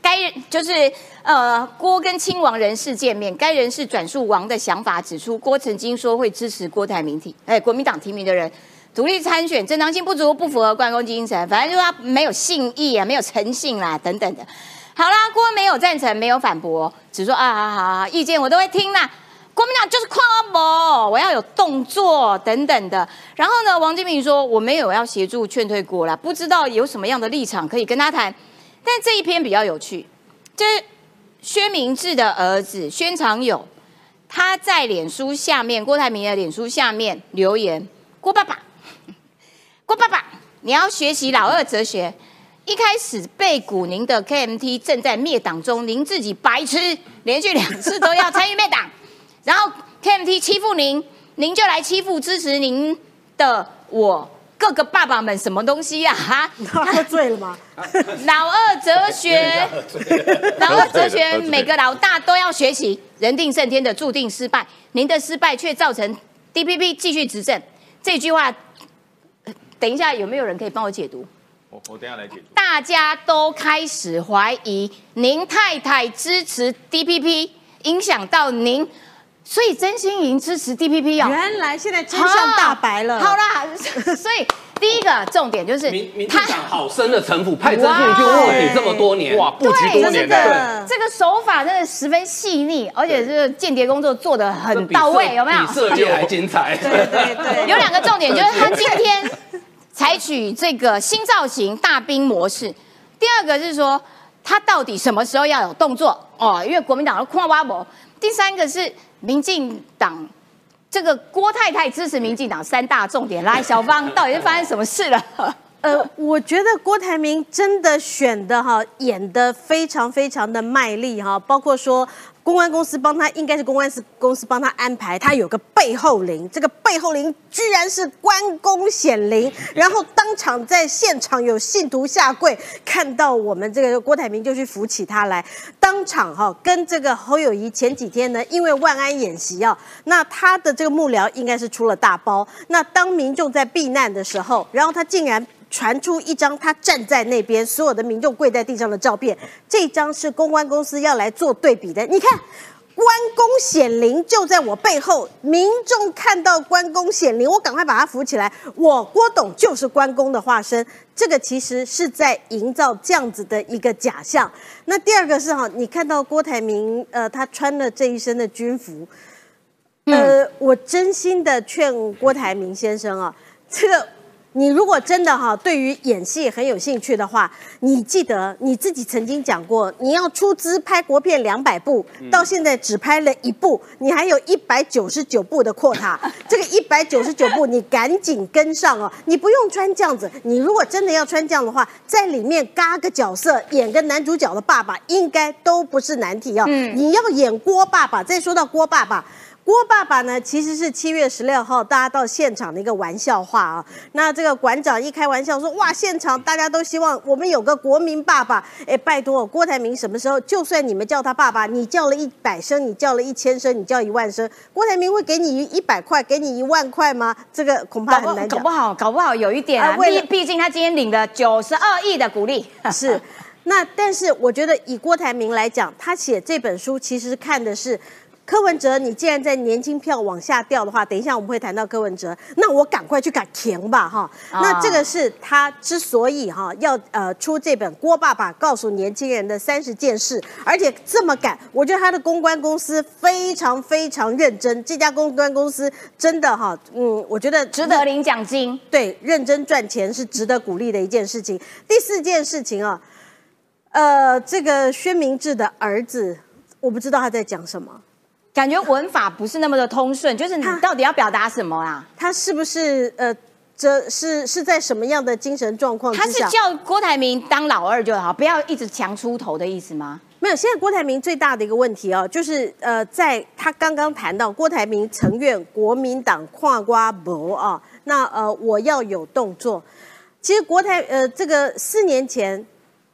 [0.00, 0.90] 该人就是
[1.22, 8.50] 呃郭跟亲王人士见面，该人士转述王的想法，指出郭曾经说会支持郭台铭提，哎国民党提名的人
[8.98, 14.44] 独立参选，正当性不足，不符合关公精神，反正就是他没有信义啊，没有诚信啦，等等的。
[14.92, 19.08] 好啦，郭没有赞成，没有反驳，只说啊好好，意见我都会听啦。
[19.54, 20.20] 国民党就是跨
[20.52, 23.08] 博，我要有动作等等的。
[23.36, 28.34] 然后呢，王金平说我没有要协助劝退国啦，不知道有什么样的立场可以跟他谈。
[28.82, 30.04] 但这一篇比较有趣，
[30.56, 30.82] 就是
[31.40, 33.64] 薛明志的儿子宣长友，
[34.28, 37.86] 他在脸书下面，郭台铭的脸书下面留言：
[38.20, 38.58] 郭爸爸，
[39.88, 40.22] 郭爸爸，
[40.60, 42.12] 你要学习老二哲学。
[42.66, 46.76] 一开始被股您的 KMT 正在灭党中，您自己白痴，
[47.22, 48.84] 连续两次都要参与灭党，
[49.44, 49.72] 然后
[50.02, 51.02] KMT 欺负您，
[51.36, 52.94] 您就来欺负支持您
[53.38, 56.12] 的我各个爸爸们，什么东西呀？
[56.12, 57.56] 哈， 他喝醉了吗？
[58.28, 59.66] 老二哲学，
[60.58, 63.00] 老二哲学，每个老大都要学习。
[63.18, 66.14] 人定胜天的注定失败，您的失败却造成
[66.52, 67.58] DPP 继续执政。
[68.02, 68.54] 这句话，
[69.78, 71.24] 等一下有没有人可以帮我解读？
[71.70, 72.42] 我我等下来解读。
[72.54, 77.50] 大家都开始怀疑您太太支持 DPP，
[77.82, 78.88] 影响到您，
[79.44, 81.28] 所以真心莹支持 DPP 哦。
[81.28, 83.20] 原来现在真相大白了。
[83.20, 84.46] 好啦，所以
[84.80, 95.60] 第一个重点就是民民进党好深的城府，派曾庆去卧底这么多年，哇，布局多年的，这个手法真的十分细腻，而且这个间谍工作做的很到位，有没有？
[95.60, 96.76] 比色戒还精彩。
[96.76, 99.30] 对对对， 有两个重点就是他今天。
[99.98, 102.72] 采取这个新造型大兵模式。
[103.18, 104.00] 第二个是说，
[104.44, 106.64] 他到底什么时候要有动作哦？
[106.64, 107.84] 因为国民党要跨挖博。
[108.20, 110.24] 第三个是民进党，
[110.88, 113.42] 这个郭太太支持民进党三大重点。
[113.42, 115.20] 来，小芳，到底是发生什么事了？
[115.80, 122.08] 呃，我觉得郭台铭真的选的哈，演的非常非常的卖力哈，包括说。
[122.48, 125.18] 公安公司帮他，应该是公安公司帮他安排。
[125.18, 135.44] 他有个背后灵，这个背后灵居然是关公显灵，然后当场在现场有信徒下跪，看到我们这个郭台铭就去扶起他来，
[135.78, 142.48] 当场哈跟这个侯友谊前几天呢，因为万安演习啊，那他的这个幕僚应该是出了大包。
[142.68, 145.46] 那当民众在避难的时候，然后他竟然。
[145.70, 149.36] 传出一张他站在那边，所有的民众跪在地上的照片。
[149.68, 152.06] 这张是公关公司要来做对比的。
[152.06, 152.38] 你看，
[152.94, 158.52] 关公显灵就在我背后，民众看到关公显灵，我赶快把他扶起来。
[158.74, 160.84] 我郭董就是关公的化身。
[161.14, 164.50] 这个其实是在营造这样子的一个假象。
[164.86, 169.06] 那第二个是哈，你看到郭台铭，呃，他穿了这一身的军服，
[170.06, 173.34] 呃，我真心的劝郭台铭先生啊，
[173.68, 174.08] 这个。
[174.52, 196.64] 你如果真的哈对于演戏很有兴趣的话，你记得你自己曾经讲过，你要出资拍国片两百部，到现在只拍了一部，你还有一百九十九部的扩塔， 这个一百九十九部你赶紧跟上哦，你不用穿这样子，你如果真的要穿这样的话，在里面嘎个角色，演个男主角的爸爸，应该都不是难题哦。
[196.66, 199.24] 你要演郭爸爸，再说到郭爸爸。
[199.68, 203.84] 郭爸爸呢，其实是七月十六号大家到现场的一个玩笑话啊。
[204.12, 210.40] 那这个馆长一开玩笑说：“哇，现场大家都希望我们有个国民爸爸。”哎，拜托，郭台铭什么时候？
[210.40, 217.36] 就算你们叫他爸爸，你叫了一百声，你叫了一千声，你叫一万声，郭台铭会给你一百块，给你一万块吗？
[217.52, 218.58] 这个恐怕很难讲。
[218.58, 219.94] 搞不好，搞不好有一点啊。
[219.98, 222.66] 毕毕竟他今天领了九十二亿的鼓励。
[222.90, 223.20] 是，
[223.64, 228.00] 那但是我觉得以郭台铭来讲，他写这本书其实看的是。
[228.48, 234.30] 柯文哲，你既然在年轻票往下掉的话，等一下我们会谈到柯文哲，那我赶快去改填吧，哈。
[234.50, 251.60] 那这个是他之所以哈要呃出这本郭爸爸告诉年轻人的三十件事，而且这么赶，我觉得他的公关公司非常非常认真，这家公关公司真的哈，嗯，我觉得值得领奖金，对，认真赚钱是值得鼓励的一件事情。
[251.86, 252.98] 第四件事情啊，
[253.90, 256.38] 呃，这个薛明志的儿子，
[256.80, 258.00] 我不知道他在讲什么。
[258.58, 262.04] 感觉文法不是那么的通顺，就是你到底要表达什么啊？
[262.16, 263.32] 他是不是呃，
[263.76, 266.12] 这是是在什么样的精神状况？
[266.12, 270.20] 他是叫郭台铭当老二就好，不要一直强出头的意思吗？
[270.40, 279.80] 没有，现在郭台铭最大的一个问题哦，就是呃，在他刚刚谈到郭台铭曾愿国民党跨瓜博啊，那呃，我要有动作。
[280.42, 282.66] 其实国台呃，这个四年前。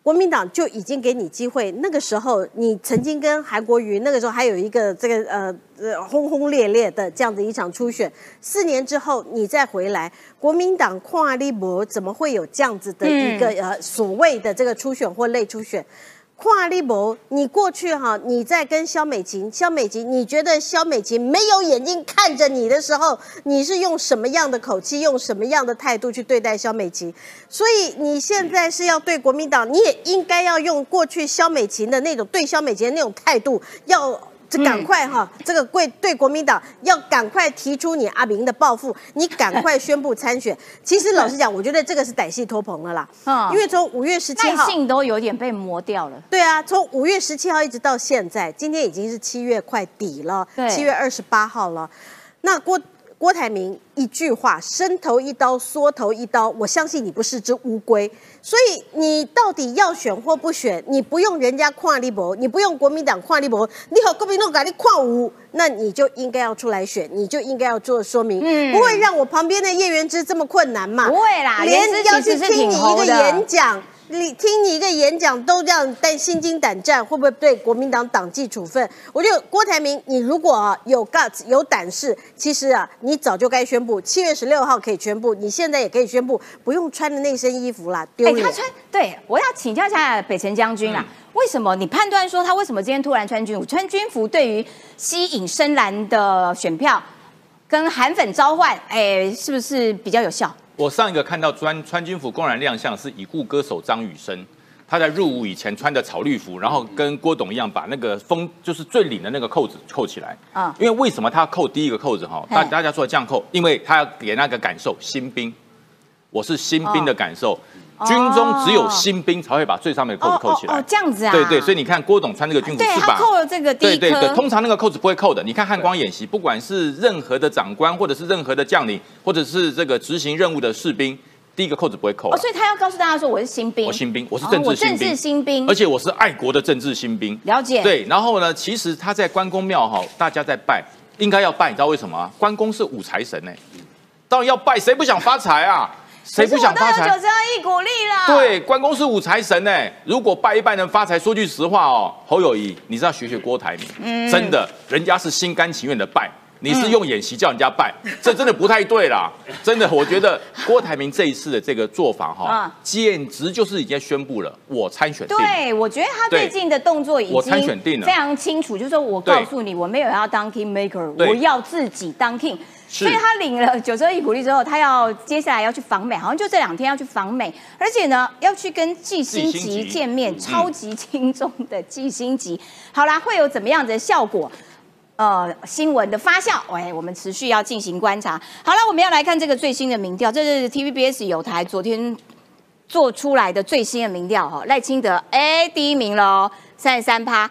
[0.04, 8.12] 国民党就已经给你机会，那个时候你曾经跟韩国瑜，那个时候还有一个这个呃呃轰轰烈烈的这样的一场初选，
[8.42, 15.82] 四年之后你再回来，国民党跨立博怎么会有这样子的一个呃所谓的这个初选或类初选？
[16.36, 27.14] 跨立博，你过去哈，你在跟肖美琴，肖美琴，你觉得肖美琴没有眼睛看着你的时候，你是用什么样的口气，用什么样的态度去对待肖美琴？
[27.48, 40.56] 所以你现在是要对国民党，你也应该要用过去肖美琴的那种对肖美琴的那种态度，要这赶快哈，这个贵对国民党要赶快提出你阿明的抱负，你赶快宣布参选。
[40.82, 44.64] 其实老实讲，我觉得这个是歹戏拖棚了啦，嗯因为从五月十七耐号。
[44.68, 46.22] 性都有点被磨掉了。
[46.30, 51.88] 对啊，从五月十七号一直到现在，今天已经是七月快底了，七月二十八号了。
[52.42, 52.78] 那郭
[53.24, 58.06] 郭台铭一句话，伸头一刀，缩头一刀，我相信你不是只乌龟。
[58.42, 71.08] 所以你到底要选或不选，你不用人家跨立博，你不用国民党跨立博，你和国民党给你跨无，那你就应该要出来选，你就应该要做说明，嗯不会让我旁边的叶元之这么困难嘛？
[71.08, 73.82] 不会啦连要去听你一个演讲。
[74.08, 78.86] 你听你一个演讲都这样但心惊胆战，会不会对国民党党纪处分？
[79.14, 88.46] 我觉得郭台铭，你如果啊有 guts 有胆识，其实啊你早就该宣布，七月十六号可以宣布，你现在也可以宣布，不用穿的那身衣服啦，丢哎，脸。
[88.46, 91.02] 他穿对，我要请教一下北辰将军啦。
[91.32, 93.64] 为什么你判断说他为什么今天突然穿军服？
[93.64, 94.64] 穿军服对于
[94.98, 97.02] 吸引深蓝的选票
[97.66, 100.54] 跟韩粉召唤，哎，是不是比较有效？
[100.76, 104.44] 我上一个看到穿穿军服公然亮相是已故歌手张雨生，
[104.88, 110.36] 他在入伍以前穿的草绿服，然后跟郭董一样把那个风就是最领的那个扣子扣起来。
[110.52, 112.44] 啊因为为什么他要扣第一个扣子哈？
[112.50, 115.52] 大大家说这样扣，因为他要给那个感受新兵，
[116.30, 117.58] 我是新兵的感受。
[118.06, 120.74] 军中只有新兵才会把最上面的扣子扣起来。
[120.74, 121.32] 哦哦，这样子啊？
[121.32, 125.42] 对对，所以你看郭董穿这个军服是吧扣了这个第一颗，对对对，通常那个扣子不会扣的。
[125.42, 131.16] 你看汉光演习，不管是任何的长官，或者是任何的将领，或者是这个执行任务的士兵，
[131.54, 132.36] 第一个扣子不会扣。
[132.36, 137.38] 所以他要告诉大家说我是新兵，我新兵，我是哦政治新兵，我政治新兵，而且我是爱国的政治新兵。
[137.44, 140.82] 了解，对，然后呢，其实他在关公庙哈，大家在拜，
[141.18, 142.30] 应该要拜，你知道为什么啊？
[142.38, 143.52] 关公是武财神呢，
[144.28, 145.88] 当然要拜，谁不想发财啊？
[146.24, 147.20] 谁不想发财九？
[147.20, 149.70] 十二亿股利了，，对，关公是五财神呢。
[150.04, 156.30] 如果拜一拜能发财，说句实话哦，侯友谊，你是要学学郭台铭，嗯真的，人家是心甘情愿的拜。
[156.60, 159.30] 你是用演习叫人家拜，这真的不太对啦！
[159.62, 165.36] 真的，我觉得郭台铭这一次的这个做法哈嗯，简直就是已经宣布了，我参选定。
[165.36, 172.56] 对，我觉得他最近的动作已我参经选定了非常清楚，就是说我告诉你，我没有要当 king maker，我要自己当 king。
[172.94, 182.60] 是所以他领了九十二亿股利之后，他要接下来要去访美，好像就这两天要去访美，而且呢要去跟季星季星吉吉见面，嗯超级轻重的季星吉。
[182.92, 184.50] 好啦，会有怎么样的效果？
[185.16, 188.40] 呃，新闻的发酵，哎，我们持续要进行观察。
[188.64, 192.16] 好了，我们要来看这个最新的民调，这是 TVBS 有台昨天
[192.88, 197.48] 做出来的最新的民调哈，赖清德哎第一名喽，三十三趴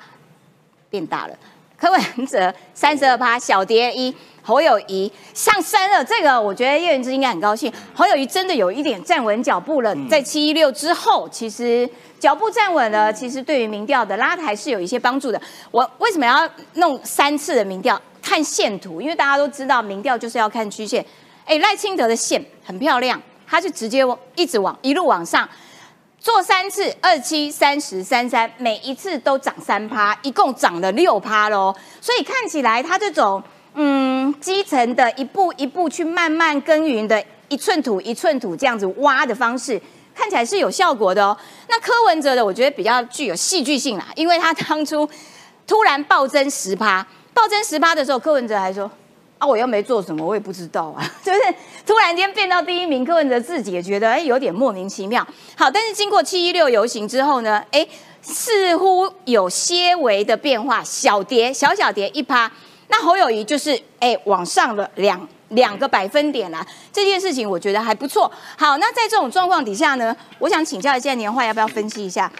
[0.90, 1.38] 变大了，
[1.78, 15.42] 柯文哲三十二趴小跌一，侯友谊上升了，这个我觉得叶元之应该很高兴，侯友谊真的有一点站稳脚步了，在七一六之后，其实脚步站稳了，其实对于民调的拉抬是有一些帮助的。
[15.72, 18.00] 我为什么要弄三次的民调？
[18.22, 21.06] 看线图，因为大家都知道民调就是要看曲线。
[21.46, 24.02] 哎，赖清德的线很漂亮，他就直接
[24.36, 25.48] 一直往一路往上。
[26.22, 31.76] 做三次，二七、三十、三三，每一次都涨三趴，一共涨了六趴喽。
[32.00, 39.82] 所以看起来他这种嗯基层的一步一步去慢慢耕耘的，一寸土一寸土这样子挖的方式，
[40.14, 41.38] 看起来是有效果的哦。
[41.68, 45.10] 那柯文哲的，我觉得比较具有戏剧性啦，因为他当初
[45.66, 48.90] 突然暴增十趴，暴增十趴的时候，柯文哲还说。
[49.40, 51.40] 啊，我又没做什么，我也不知道啊，就是
[51.86, 55.28] 突然间变到第一名，柯文哲自己也觉得哎有点莫名其妙。
[55.58, 57.86] 好，但是经过七一六游行之后呢，哎，
[58.22, 62.50] 似乎有些微的变化，小跌小小跌一趴。
[62.94, 68.32] 那侯友谊就是哎往上了两两个百分点啦，这件事情我觉得还不错。
[68.56, 72.32] 好，那在这种状况底下呢，我想请教一下年化，要不要分析一下？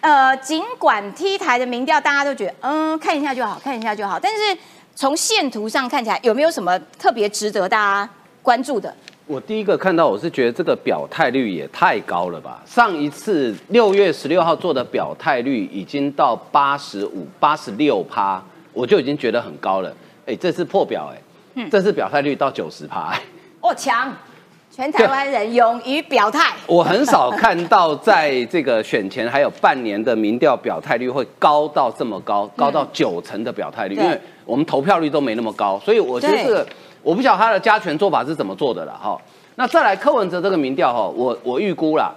[0.00, 4.56] 呃，尽管 T 台的民调大家都觉得嗯看一下就好，看一下就好，但是。
[5.00, 8.10] 从线图上看起来，有没有什么特别值得大家
[8.42, 8.92] 关注的？
[9.26, 12.60] 我第一个看到，我是觉得这个表态率也太高了吧！
[12.66, 18.42] 上一次六月十六号做的表态率已经到八十五、八十六趴，
[18.78, 19.92] 我就已经觉得很高了。
[20.24, 23.18] 哎，这次破表，哎，这次表态率到九十趴，
[23.60, 24.14] 哦，强！
[24.70, 26.54] 全台湾人勇于表态。
[26.68, 36.64] 我很少看到在这个选前还有半年的民调表态率会高到这么高，高到九成的表态率，因为我们投票率都没那么高，所以我觉得这个
[37.02, 39.20] 我不晓得他的加权做法是怎么做的了哈。
[39.56, 42.14] 那再来柯文哲这个民调哈，我我预估啦，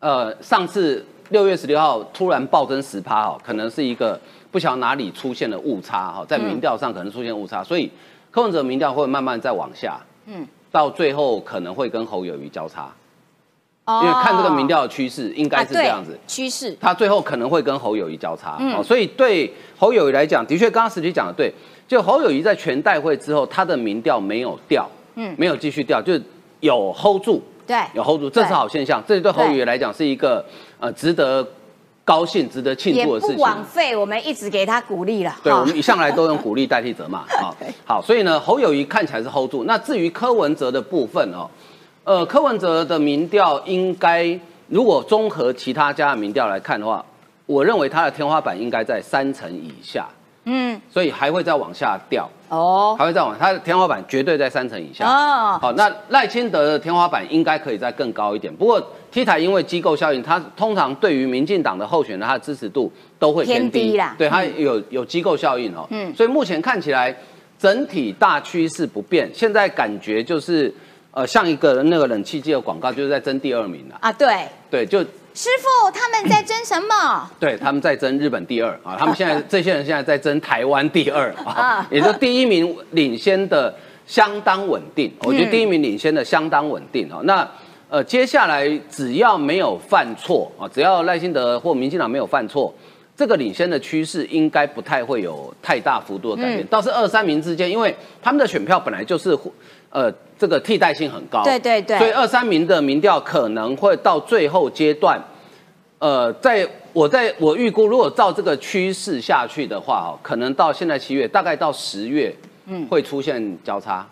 [0.00, 4.18] 呃，上次六月十六号突然暴增十趴哈，可能是一个
[4.52, 7.90] 不晓得哪里出现了误差哈，在民调上可能出现误差，所以
[8.30, 10.46] 柯文哲民调会慢慢再往下，嗯。
[10.70, 12.90] 到最后可能会跟侯友谊交叉，
[13.84, 14.00] 哦。
[14.02, 16.18] 因为看这个民调的趋势，应该是这样子。
[16.26, 16.74] 趋势。
[16.80, 18.74] 他最后可能会跟侯友谊交叉、嗯。
[18.74, 21.52] 哦，所以对侯友谊来讲，的确刚刚实际讲的对，
[21.86, 25.34] 就侯友谊在全代会之后，他的民调没有掉，嗯。
[25.36, 26.22] 没有继续掉，就是
[26.60, 29.30] 有 hold 住，对，有 hold 住，这是好现象，这对。
[29.30, 30.42] 侯友谊来讲是一个
[30.80, 31.46] 呃值得
[32.12, 33.38] 高兴、值得庆祝的事情。
[33.38, 35.34] 枉费我们一直给他鼓励了。
[35.42, 37.20] 对，我们一向来都用鼓励代替责骂。
[37.40, 37.54] 啊，
[37.86, 39.64] 好，所以呢，侯友谊看起来是 hold 住。
[39.64, 41.48] 那至于柯文哲的部分哦，
[42.04, 47.02] 呃，柯文哲的民调应该，如果综合其他家的民调来看的话，
[47.46, 50.06] 我认为他的天花板应该在三成以下，
[50.44, 55.06] 嗯，所以还会再往下掉，哦，还会再往，它的天花板绝对在三成以下。
[55.06, 55.58] 哦。
[55.60, 58.52] 好，那赖清德的天花板应该可以再更高一点。
[58.54, 64.14] 不过 T 台因为机构效应，它通常对于民进党的候选人，他的支持度都会偏偏低啦。
[64.18, 64.52] 对，它嗯。
[64.60, 65.86] 有有机构效应哦。
[65.90, 66.10] 嗯。
[66.10, 67.14] 嗯，所以目前看起来
[67.58, 70.72] 整体大趋势不变，现在感觉就是
[71.12, 73.96] 呃像一个那个冷气机的广告，就是在争第二名了。
[74.00, 77.30] 啊，对，对，就师傅他们在争什么？
[77.40, 83.74] 对，他们在争日本第二啊， 他们现在这些人现在在争台湾第二啊啊，也就第一名领先的
[84.06, 87.20] 相当稳定，我觉得第一名领先的相当稳定啊。
[87.24, 87.48] 那
[87.88, 92.74] 呃，接下来只要没有犯错啊，只要赖清德或民进党没有犯错，
[93.16, 96.60] 这个领先的趋势应该不太会有太大幅度的改变。
[96.60, 99.38] 嗯倒是二三名之间，因为他们的选票本来就是
[99.90, 105.22] 呃这个替代性很高，对对对所以二三名的民调可能会到最后阶段。
[106.00, 112.34] 呃，在我在我预估，如果照这个趋势下去的话，哦，可能到现在七月，大概到十月，
[112.66, 114.04] 嗯嗯，会出现交叉。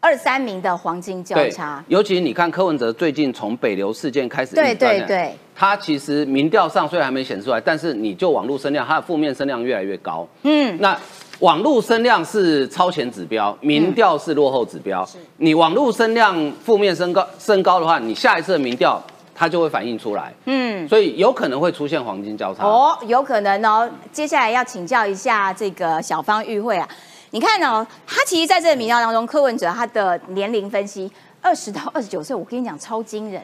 [0.00, 10.26] 二三名的黄金交对叉，尤其你看柯文哲最近从北流事件开始，对对对，他其实民调上虽然还没显示出来，但是你就网络声量，他的负面声量越来越高。
[10.44, 10.98] 嗯，那
[11.40, 15.06] 网络声量是超前指标，民调是落后指标。
[15.38, 19.02] 你网络声量负面升高升高的话，你下一次的民调
[19.34, 20.32] 它就会反映出来。
[20.46, 20.88] 嗯。
[20.88, 22.64] 所以有可能会出现黄金交叉。
[22.64, 23.88] 哦，有可能哦。
[24.12, 26.88] 接下来要请教一下这个小方玉慧啊，
[27.30, 31.10] 你看哦，他其实在这个民调当中，柯文哲他的年龄分析，
[31.42, 33.42] 二十到二十九岁，我跟你讲超惊人，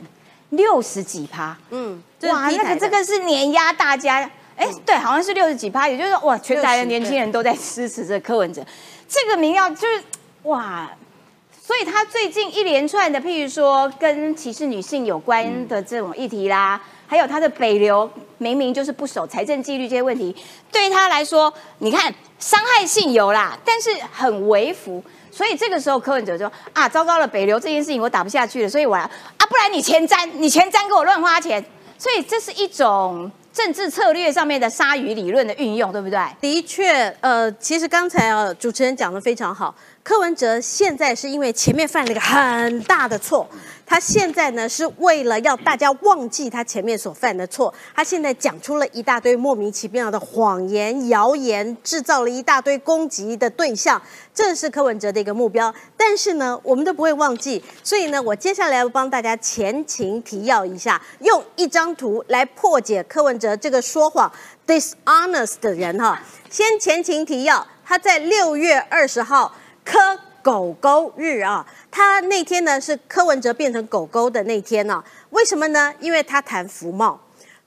[0.50, 4.30] 六十几趴，嗯，哇那个这个是碾压大家。
[4.60, 8.62] 哎，对，好像是六十几趴，也就是说，哇，全台的年轻人都在支持这柯文哲。
[9.08, 10.02] 这个民调就是
[10.42, 10.90] 哇，
[11.62, 20.36] 所以他最近一连串的，譬如说跟歧视女性有关的这种议题啦，还有他的北流明明就是不守财政纪律这些问题，
[20.70, 25.02] 对他来说，你看伤害性有啦，但是很微服。
[25.32, 29.10] 所以这个时候柯文哲就说啊，糟糕了，北流这件事情我打不下去了，所以我要啊，
[29.48, 31.64] 不然你前瞻，你前瞻给我乱花钱，
[31.96, 33.30] 所以这是一种
[33.62, 36.18] 政治策略上面的鲨鱼理论的运用，对不对？
[36.40, 39.74] 的确，呃，其实刚才啊，主持人讲的非常好。
[40.10, 43.48] 柯文哲现在是因为前面犯了一个很大的错，
[43.86, 54.02] 他现在呢是为了要大家忘记他前面所犯的错，他现在讲出了一大堆莫名其妙的谎言、谣言，制造了一大堆攻击的对象，
[54.34, 55.72] 这是柯文哲的一个目标。
[55.96, 64.28] 但是呢，我们都不会忘记，所以呢，我接下来要帮大家前情提要一下，用一张图来破解柯文哲这个说谎
[64.66, 66.20] dishonest 的人哈。
[66.50, 69.98] 先前情提要，他在六月二十号柯
[70.42, 75.92] 狗狗日啊，他那天呢是柯文哲变成狗狗的那天呢、为什么呢？
[76.00, 77.20] 因为他谈福茂，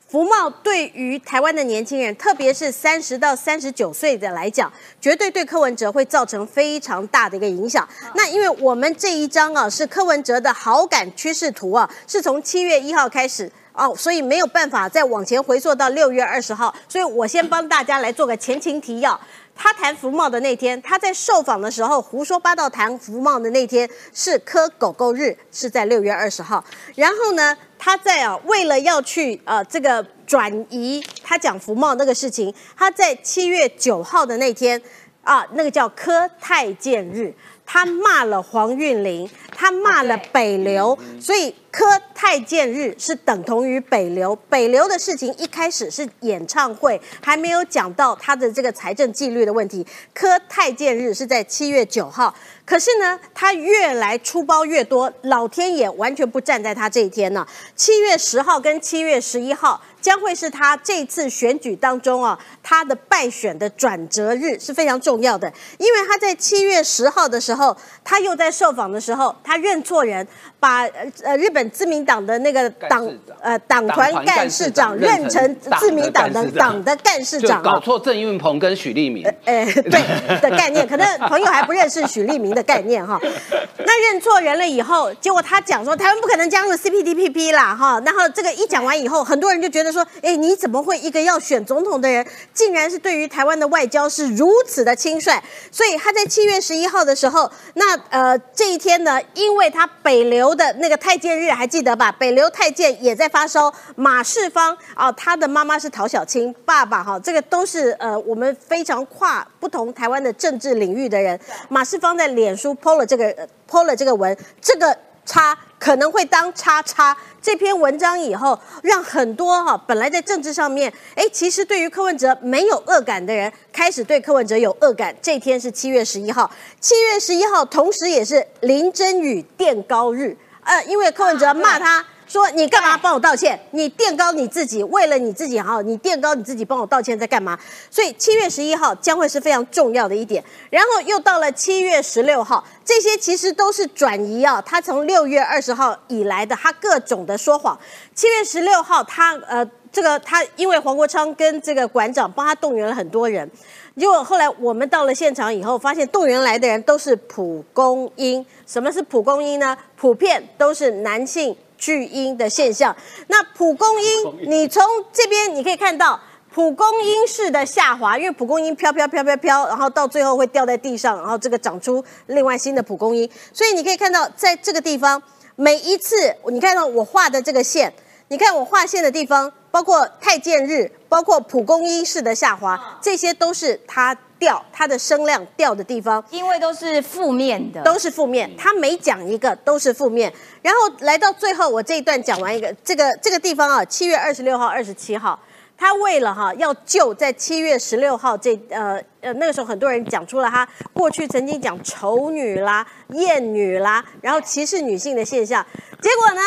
[0.08, 7.88] 福茂对于台湾的年轻人，特别是三十到三十九岁的来讲，绝对对柯文哲会造成非常大的一个影响。
[8.16, 13.52] 那因为我们这一张啊是柯文哲的好感趋势图啊，是从七月一号开始。
[13.76, 19.20] 哦，所以没有办法再往前回溯到六月二十号，所以我先帮大家来做个前情提要。
[19.56, 26.64] 他谈福茂的那天，他在受访的时候胡说八道谈福茂的那天是科狗狗日，是在六月二十号。
[26.96, 34.82] 然后呢，他在啊为了要去呃这个转移他讲福茂那个事情，他在七月九号的那天
[35.24, 37.34] 啊，那个叫柯太监日。
[37.66, 44.36] 他骂了黄韵玲，他骂了北流，所以科太监日是等同于北流。
[44.48, 49.84] 北流的事情一开始是演唱会，还没有讲到他的这个财政纪律的问题。
[50.14, 52.32] 科太监日是在七月九号，
[52.64, 57.44] 可是呢，他越来出包越多，老天爷完全不站在他这一天呢。
[57.76, 70.28] 七月十号跟七月十一号将会是他这次选举当中啊，他的败选的转折日是非常重要的，因为他在七月十号的时候，他又在受访的时候，他认错人，
[70.60, 73.10] 把呃呃日本自民党的那个党
[73.42, 77.64] 呃党团干事长认成自民党的党的干事长啊。
[77.64, 79.24] 搞错郑运鹏跟许立明。
[79.46, 83.20] 呃，对的概念，可能朋友还不认识许立明的概念哈。
[83.86, 88.02] 那认错人了以后，结果他讲说台湾不可能加入 CPTPP 啦哈。
[88.06, 95.32] 然后这个一讲完以后，很多人就觉得说，哎，你怎么会一个要选总统的人，竟然是对于台湾的外交是如此的轻率？
[95.72, 102.12] 所以他在七月十一号的时候，那呃这一天呢，因为他北流的那个太监日还记得吧？
[102.12, 111.40] 北流太监也在发烧，马世芳啊，他的妈妈是陶小青，爸爸哈，这个都是呃我们非常跨不同台湾的政治领域的人。
[111.70, 117.16] 马世芳在脸书 PO 了这个 PO 了这个文，这个叉可能会当叉叉。
[117.42, 125.14] 这篇文章以后，让很多哈本来在政治上面，哎，其实对于柯文哲没有恶感的人，开始对柯文哲有恶感。
[125.22, 126.50] 这天是七月十一号，
[126.80, 130.38] 七月十一号，同时也是林真宇垫高日。
[130.64, 133.60] 呃，因为柯文哲骂他说：“你干嘛帮我道歉？
[133.72, 137.60] 你垫高你自己，为了你自己哈，你垫高你自己帮我道歉在干嘛？”
[137.92, 140.44] 所以七月十一号将会是非常重要的一点。
[140.70, 147.78] 然后又到了七月十六号，这些其实都是转移啊，他从六月二十号以来的他各种的说谎。
[148.16, 153.50] 七月十六号，他呃，这个他因为黄国昌跟这个馆长帮他动员了很多人。
[153.96, 158.44] 结果后来我们到了现场以后，发现动员来的人都是蒲公英。
[158.66, 159.78] 什么是蒲公英呢？
[160.04, 162.94] 普遍都是男性巨婴的现象。
[163.28, 164.84] 那蒲公英，你从
[165.14, 166.20] 这边你可以看到
[166.52, 173.30] 蒲公英式的下滑，因为蒲公英飘飘飘飘飘，然后到最后会掉在地上，然后这个长出另外新的蒲公英。
[173.54, 175.24] 所以你可以看到，在这个地方
[175.56, 177.94] 每一次，你看到我画的这个线，
[178.28, 180.92] 你看我画线的地方，包括太监日。
[181.08, 188.52] 包括蒲公英式的下滑，这些都是它掉它的声量掉的地方，因为都是负面的，都是负面。
[188.58, 190.32] 他每讲一个都是负面，
[190.62, 195.40] 然后来到最后，我这一段讲完一个，这个这个地方啊，七月二十六号、二十七号，
[195.78, 205.66] 他为了哈要救在七月十六号这呃呃那个时候，很多人讲出了他过去曾经讲丑女啦、艳女啦，然后歧视女性的现象，
[206.02, 206.42] 结果呢？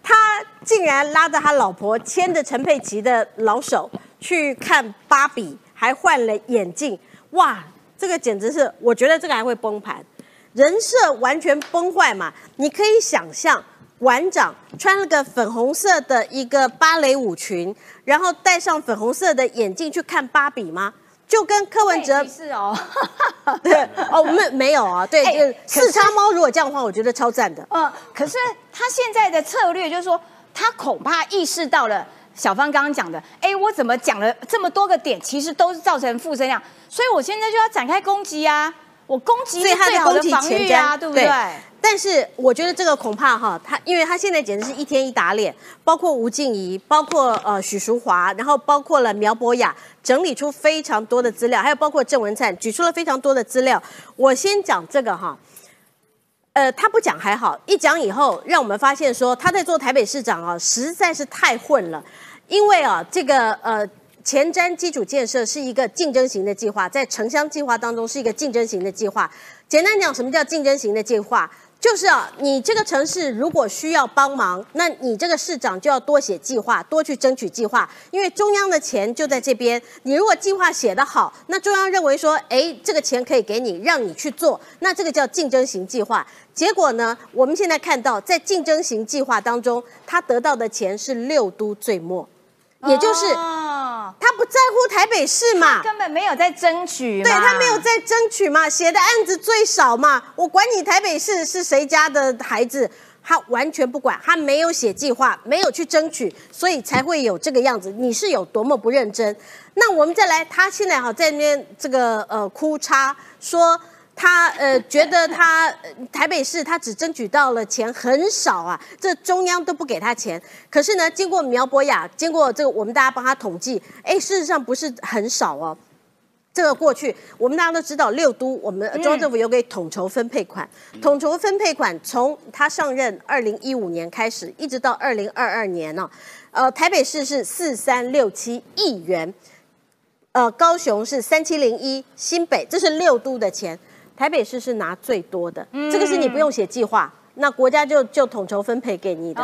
[0.00, 0.14] 他
[0.64, 6.98] 竟然拉着他老婆，牵着陈佩琪的老手去看芭比，还换了眼镜。
[7.30, 7.62] 哇，
[7.96, 10.04] 这个简直是，我觉得这个还会崩盘，
[10.52, 12.32] 人设完全崩坏嘛！
[12.56, 13.62] 你可以想象，
[13.98, 17.74] 馆长穿了个粉红色的一个芭蕾舞裙，
[18.04, 20.94] 然后戴上粉红色的眼镜去看芭比吗？
[21.26, 22.74] 就跟柯文哲是哦，
[23.62, 23.74] 对
[24.10, 25.22] 哦，我们没有啊，对，
[25.66, 27.62] 就四叉猫如果这样的话，我觉得超赞的。
[27.68, 28.38] 嗯，可是
[28.72, 30.18] 他现在的策略就是说，
[30.54, 32.06] 他恐怕意识到了
[32.38, 38.72] 小芳刚刚讲的，哎，我怎么讲了这么多个点，其实都是造成负增量，所以我现在就要展开攻击啊，
[39.08, 41.28] 我攻击是最好的防御啊，对不对？
[41.80, 53.82] 但是我觉得这个恐怕哈，他因为他现在简直是一天一打脸，包括吴静怡，包括呃许淑华，然后包括了苗博雅，整理出非常多的资料，还有包括郑文灿举出了非常多的资料。
[54.16, 55.38] 我先讲这个哈，
[56.54, 62.02] 呃，他不讲还好，一讲以后，让我们发现说他在做台北市长啊，实在是太混了，
[62.48, 63.86] 因为啊，这个呃
[64.24, 69.30] 前瞻基础建设是一个竞争型的计划，在城乡计划当中是一个竞争型的计划。
[69.68, 71.50] 简单讲，什么叫竞争型的计划？
[71.80, 79.80] 就是啊，你这个城市如果需要帮忙，那你这个市长就要多写计划，多去争取计划，因为中央的钱就在这边。
[80.02, 86.26] 你如果计划写得好，那中央认为说，哎，这个钱可以给你，让你去做，那这个叫竞争型计划。
[86.52, 92.28] 结果呢，我们现在看到，在竞争型计划当中，他得到的钱是六都最末。
[92.86, 93.26] 也就是
[94.20, 102.88] 他不在乎台北市嘛，根本没有在争取，对他没有在争取嘛，写的案子最少嘛，我管你台北市是谁家的孩子，
[103.22, 107.90] 他完全不管，他没有写计划，没有去争取，所以才会有这个样子。
[107.90, 109.36] 你是有多么不认真？
[109.74, 113.80] 那我们再来，他现在哈在那边这个呃哭叉说。
[114.18, 115.72] 他呃觉得他
[116.10, 120.42] 台北市他只争取到了钱很少啊，这中央都不给他钱。
[120.68, 125.78] 可是呢，经过苗博雅，经过这个我们大家帮他统计，哎，事实上不是很少哦。
[126.52, 130.68] 这个过去我们大家都知道，六都我们中央政府有给统筹分配款，
[131.00, 136.10] 统筹分配款从他上任二零一五年开始，一直到二零二二年呢，
[136.50, 139.32] 呃，台北市是四三六七亿元，
[140.32, 143.78] 呃，高雄是三七零一，新北这是六都的钱。
[144.18, 149.40] 台北市是拿最多的，这个是你不用写计划，那国家就就统筹分配给你的。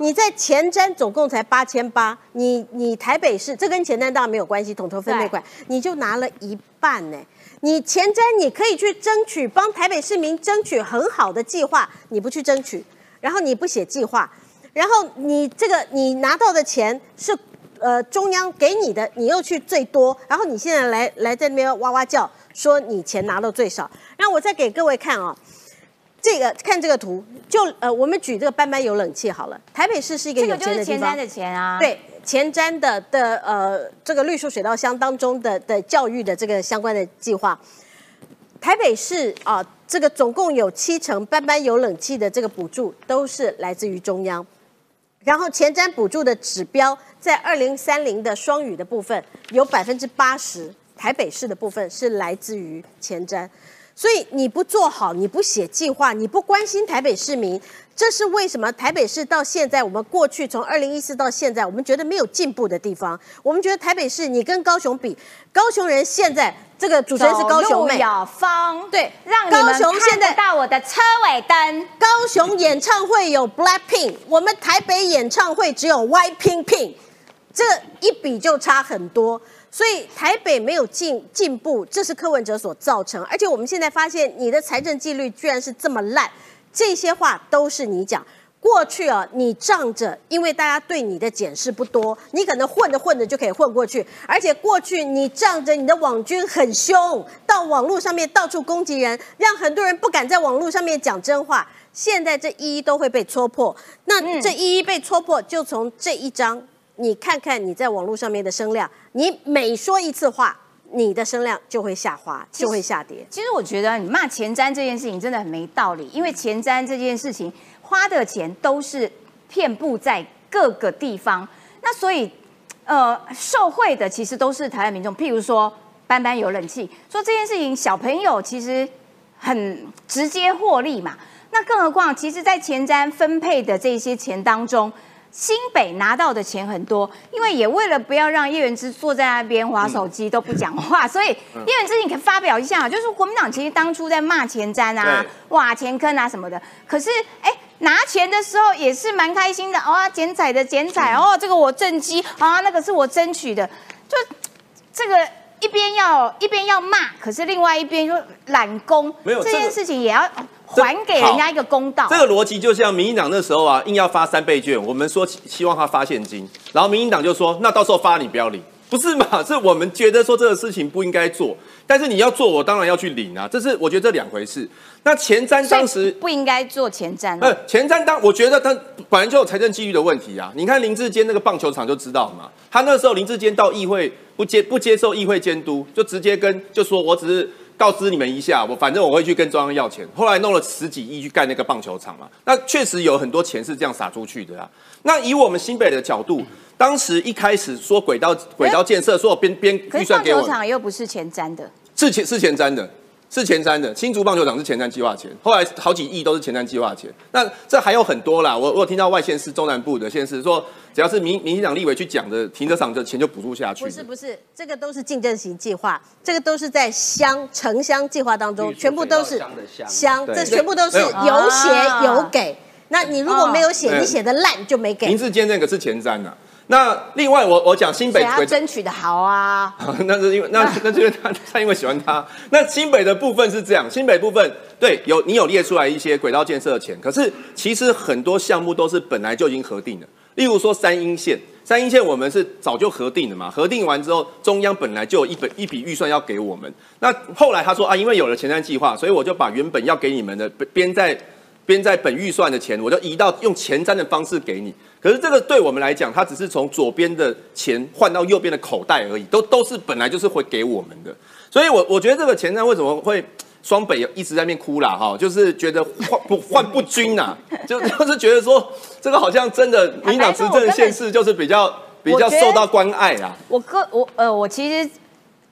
[0.00, 7.18] 你在前瞻总共才八千八，你你台北市这跟前瞻当然没有关系，统筹分配款你就拿了一半呢。
[7.60, 12.82] 你前瞻你可以去争取帮台北市民争取很好的计划，你不去争取，
[13.20, 14.32] 然后你不写计划，
[14.72, 17.36] 然后你这个你拿到的钱是。
[17.80, 23.90] 呃中央给你的你又去最多，然后你现在来来在那边哇哇叫，说你钱拿到最少。
[24.16, 25.36] 然后我再给各位看啊、
[26.22, 31.16] 这个看这个图，就呃我们举这个班班有冷气好了，台北市是一个这有个就是前瞻钱的地方。
[31.16, 37.58] 的钱啊。，对前瞻的的呃这个绿树水稻乡当中的的教育的这个相关的计划，
[38.60, 44.46] 台北市啊、这个总共有七成班班有冷气的这个补助都是来自于中央，
[45.22, 53.48] 然后前瞻补助的指标在二零三零的双语的部分有百分之八十，台北市的部分是来自于前瞻。
[53.96, 57.60] 所以你不做好，你不写计划，你不关心台北市民，
[57.94, 63.16] 这是为什么台北市到现在，我们过去从二零一四到现在，我们觉得没有进步的地方。
[63.40, 65.16] 我们觉得台北市你跟高雄比，
[65.52, 71.88] 高雄人现在这个主持人是高雄妹，有风，对让高雄现在到我的车尾灯。
[71.96, 76.94] 高雄演唱会有 Blackpink，我们台北演唱会只有 White Pink Pink，
[77.52, 77.62] 这
[78.00, 79.40] 一比就差很多。
[79.74, 83.20] 所以台北没有进进步，这是柯文哲所造成。
[83.24, 86.30] 而且我们现在发现你的财政纪律居然是这么烂，
[86.72, 88.24] 这些话都是你讲。
[88.60, 94.06] 过去啊，你仗着因为大家对你的检视不多，你可能混着混着就可以混过去。
[94.28, 101.68] 而且过去你仗着你的网军很凶，到网络上面到处攻击人，让很多人不敢在网络上面讲真话。
[101.92, 106.64] 现在这一一都会被戳破，那这一一被戳破，就从这一章，
[106.96, 110.56] 你看看你在网络上面的声量，你每说一次话，
[110.92, 113.26] 你的声量就会下滑，就会下跌。
[113.28, 119.10] 其实我觉得你骂前瞻这件事情真的很没道理，因为前瞻这件事情花的钱都是
[119.48, 121.46] 遍布在各个地方，
[121.82, 122.30] 那所以
[122.84, 125.14] 呃受贿的其实都是台湾民众。
[125.16, 125.72] 譬如说
[126.06, 128.88] 班班有冷气，说这件事情小朋友其实
[129.36, 131.18] 很直接获利嘛。
[131.50, 134.92] 那更何况，其实，在前瞻分配的这些钱当中，
[135.36, 147.10] 新北拿到的钱很多，因为也为了不要让叶元之坐在那边划手机都不讲话，所以叶元之你可以发表一下，就是国民党其实当初在骂前瞻啊对、挖钱坑啊什么的，可是
[147.42, 147.50] 哎。
[147.78, 153.68] 拿钱的时候也是蛮开心的哦，剪彩的剪彩哦，这个我正机啊，那个是我争取的，
[154.08, 154.16] 就
[154.90, 155.28] 这个
[155.64, 158.14] 一边要一边要骂，可是另外一边又
[158.48, 160.20] 揽功，这件没有这件事情也要
[160.66, 162.06] 还给人家一个公道。
[162.10, 169.26] 这个逻辑就像民进党那时候啊，硬要发三倍券，我们说希希望他发现金，然后民进党就说那到时候发你不要领，不是嘛？
[169.42, 171.56] 是我们觉得说这个事情不应该做，
[171.86, 174.68] 但是你要做，我当然要去领啊，这是我觉得这两回事。
[175.02, 178.74] 那前瞻当时不应该做前瞻、呃哦。，前瞻当我觉得他
[179.10, 180.50] 本来就有财政纪律的问题啊。
[180.56, 190.08] 你看林志坚那个棒球场就知道嘛，他那时候林志坚到议会不接不接受议会监督，就直接跟就说我只是告知你们一下，我反正我会去跟中央要钱。
[190.14, 194.66] 后来弄了十几亿去盖那个棒球场嘛，那确实有很多钱是这样撒出去的啊。
[195.02, 196.42] 那以我们新北的角度，
[196.76, 202.88] 当时一开始说轨道轨道建设，说有编编可是棒预算给我棒，球场又不是前瞻的，是前是前瞻的，
[203.30, 203.94] 是前瞻的。
[203.94, 207.12] 新竹棒球场是前瞻计划钱，后来好几亿都是前瞻计划钱。
[207.32, 213.84] 那这还有很多啦，我我有听到外县市中南部的县市说，只要是民民进党立委去讲的停车场的钱就补助下去。
[213.84, 219.40] 不是不是，这个都是竞争型计划，这个都是在乡城乡计划当中，全部都是
[219.86, 222.56] 乡这全部都是有有写啊有给。
[222.88, 225.16] 那你如果没有写，嗯你写的烂就没林给。
[225.16, 226.36] 志坚那个是前瞻啊。
[226.68, 229.74] 那另外我我讲新北争取的好啊。
[230.06, 232.24] 那是因为那 那就是他他因为喜欢他。
[232.50, 234.50] 那新北的部分是这样，新北部分
[234.80, 240.06] 对有你有列出来一些轨道建设的钱，可是其实很多项目都是本来就已经核定的，
[240.36, 241.38] 例如说三阴线。
[241.66, 246.70] 三阴线我们是早就核定的嘛，核定完之后，中央本来就有一本一笔预算要给我们。
[247.00, 251.18] 那后来他说啊，因为有了前瞻计划，所以我就把原本要给你们的编在
[251.66, 254.72] 编在本预算的钱，我就移到用前瞻的方式给你。
[255.00, 261.14] 可是这个对我们来讲，它只是从左边的钱换到右边的口袋而已，都都是本来就是会给我们的。
[261.50, 263.24] 所以我我觉得这个前瞻为什么会
[263.62, 267.36] 双北一直在那边哭啦哈，就是觉得换不换不均呐、
[267.66, 273.34] 就就是觉得说这个好像真的民进党执政县市就是比较比较受到关爱啦。
[273.48, 274.90] 我个我呃，我其实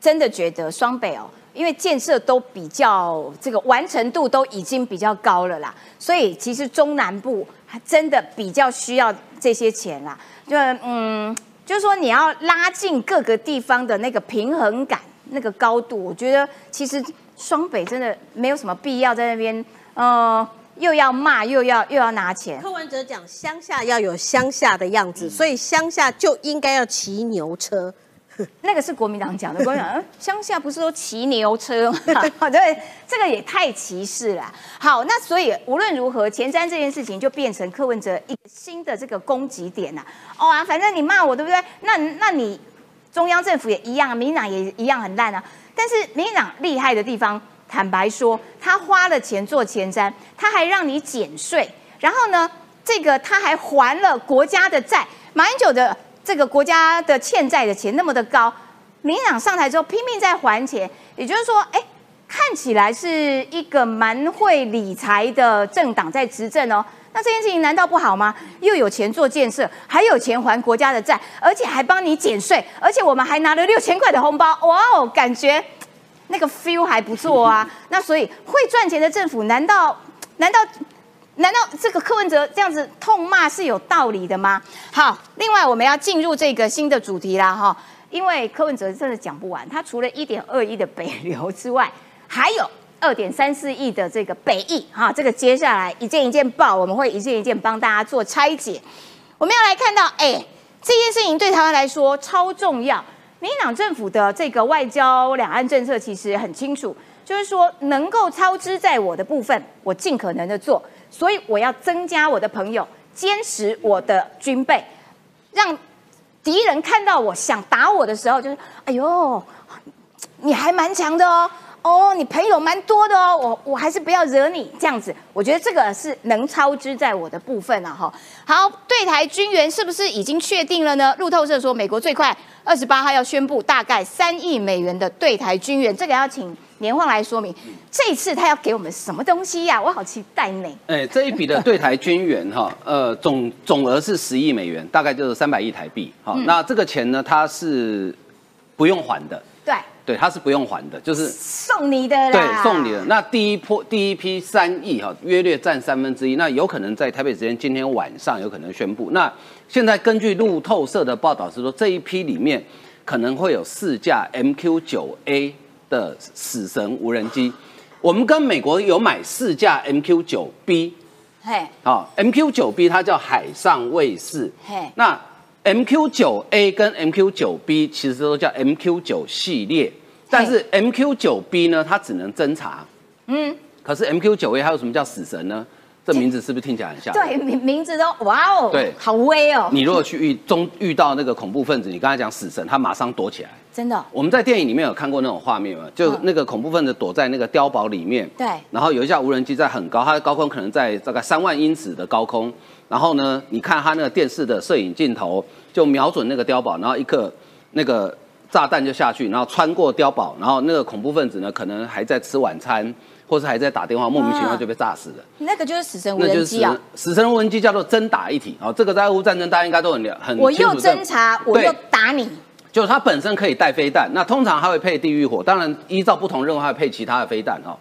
[0.01, 10.19] 真的觉得双北哦，因为建设都比较这个完成度都已经比较高了啦，所以其实中南部还真的比较需要这些钱啦。
[10.47, 15.01] 就嗯，就是说你要拉近各个地方的那个平衡感、
[15.31, 17.03] 那个高度，我觉得其实
[17.37, 20.47] 双北真的没有什么必要在那边呃
[20.77, 22.61] 又要骂又要又要拿钱。
[22.61, 27.93] 柯文哲讲乡下要有乡下的样子，所以乡下就应该要骑牛车。
[28.63, 31.99] 那个是国民党讲的，国民党乡下不是都骑牛车吗？
[32.51, 32.77] 对，
[33.07, 34.53] 这个也太歧视了。
[34.79, 40.03] 好，那所以无论如何，前瞻这件事情就变成柯文哲一个新的这个攻击点呐、
[40.39, 41.63] 哦啊，反正你骂我对不对？
[41.83, 42.59] 那那你
[43.13, 45.43] 中央政府也一样，民党也一样很烂啊。
[45.75, 51.69] 但是民党厉害的地方，坦白说，他花了钱做前瞻，他还让你减税，
[51.99, 52.51] 然后呢，
[52.85, 58.53] 这个他还还了国家的债，马英九的这个国家的欠债的钱那么的高，
[59.03, 61.83] 民党上台之后拼命在还钱，也就是说，哎，
[62.29, 63.09] 看起来是
[63.51, 66.85] 一个蛮会理财的政党在执政哦。
[67.15, 68.35] 那这件事情难道不好吗？
[68.61, 75.63] 又有钱做建设，还有钱还国家的债，而且还帮你减税，而且我们还拿了六千块的红包，哇哦，感觉
[76.29, 77.69] 那个 feel 还不错啊。
[77.91, 79.95] 那所以会赚钱的政府，难道
[80.39, 80.59] 难道
[81.37, 84.61] 难道这个柯文哲这样子痛骂是有道理的吗？
[84.93, 87.77] 好，另外我们要进入这个新的主题啦，哈，
[88.11, 91.91] 因为柯文哲真的讲不完，他除了一点二亿的北流之外，
[92.29, 92.71] 还有
[93.01, 98.81] 二点三四亿的这个北翼，哈，这个接下来一件一件报，我们会一件一件帮大家做拆解。
[99.39, 100.45] 我们要来看到，哎，
[100.83, 103.03] 这件事情对台湾来说超重要。
[103.41, 110.81] 民进党政府的这个外交两岸政策其实很清楚，就是说能够操之在我的部分，我尽可能的做，
[111.13, 114.83] 所以我要增加我的朋友，坚持我的军备，
[115.53, 115.79] 让
[116.43, 118.57] 敌人看到我想打我的时候，就是
[118.87, 119.41] 哎呦，
[120.39, 121.49] 你还蛮强的哦。
[121.83, 128.15] 哦，你朋友蛮多的哦，我我还是不要惹你这样子，我觉得这个是能超支在我的部分啊哈。
[128.47, 131.13] 好，对台军援是不是已经确定了呢？
[131.19, 137.55] 路透社说，美国最快二十八号要宣布大概三亿美元的对台军援，这个要请年晃来说明。
[137.91, 140.69] 这一次他要给我们什么东西呀、我好期待呢。
[140.89, 146.13] 哎，这一笔的 对台军援哈，呃，总总额是十亿美元，大概就是三百亿台币。
[146.23, 148.15] 好，嗯那这个钱呢，它是
[148.77, 149.75] 不用还的，对，
[150.05, 153.05] 对，它是不用还的，就是送你的啦，对，送你的。
[153.05, 159.11] 那第一波第一批三亿哈，约略占三分之一，那有可能在台北时间今天晚上有可能宣布。
[159.13, 159.33] 那
[159.69, 162.63] 现在根据路透社的报道是说，这一批里面
[163.05, 165.55] 可能会有四架 MQ 九 A
[165.93, 167.53] 的死神无人机。
[168.01, 170.95] 我们跟美国有买四架 MQ 九 B，
[171.43, 174.51] 嘿，好，MQ 九 B 它叫海上卫士。
[174.67, 175.21] 嘿，那
[175.65, 179.93] MQ 九 A 跟 MQ 九 B 其实都叫 MQ 九系列，
[180.31, 182.85] 但是 MQ 九 B 呢，它只能侦查。
[183.27, 185.65] 嗯，可是 MQ 九 A 还有什么叫死神呢？
[186.05, 187.15] 这名字是不是听起来很像？
[187.15, 193.51] 对，名名字都哇哦，对好威哦，你如果去遇中遇到那个恐怖分子，你刚才讲死神，他马上躲起来。
[193.73, 196.21] 真的，我们在电影里面有看过那种画面嘛，就嗯。
[196.23, 198.47] 那个恐怖分子躲在那个碉堡里面，对。
[198.71, 202.53] 然后有一架无人机在很高，它的高空可能在大概三万英尺的高空，
[202.89, 207.33] 然后呢，你看它那个电视的摄影镜头就瞄准那个碉堡，然后一个
[207.73, 208.15] 那个
[208.51, 212.95] 炸弹就下去，然后穿过碉堡，然后那个恐怖分子呢可能还在吃晚餐，
[213.27, 215.17] 或是还在打电话，莫名其妙就被炸死了。
[215.39, 216.79] 那个就是死神无人机啊。
[216.95, 222.29] 死神无人机叫做真打一体，哦，这个在俄乌战争大家应该都很了很我又侦查，我又打你，
[222.73, 227.77] 就是它本身可以带飞弹，那通常它会配地狱火，当然依照不同任务，它会配其他的飞弹哦。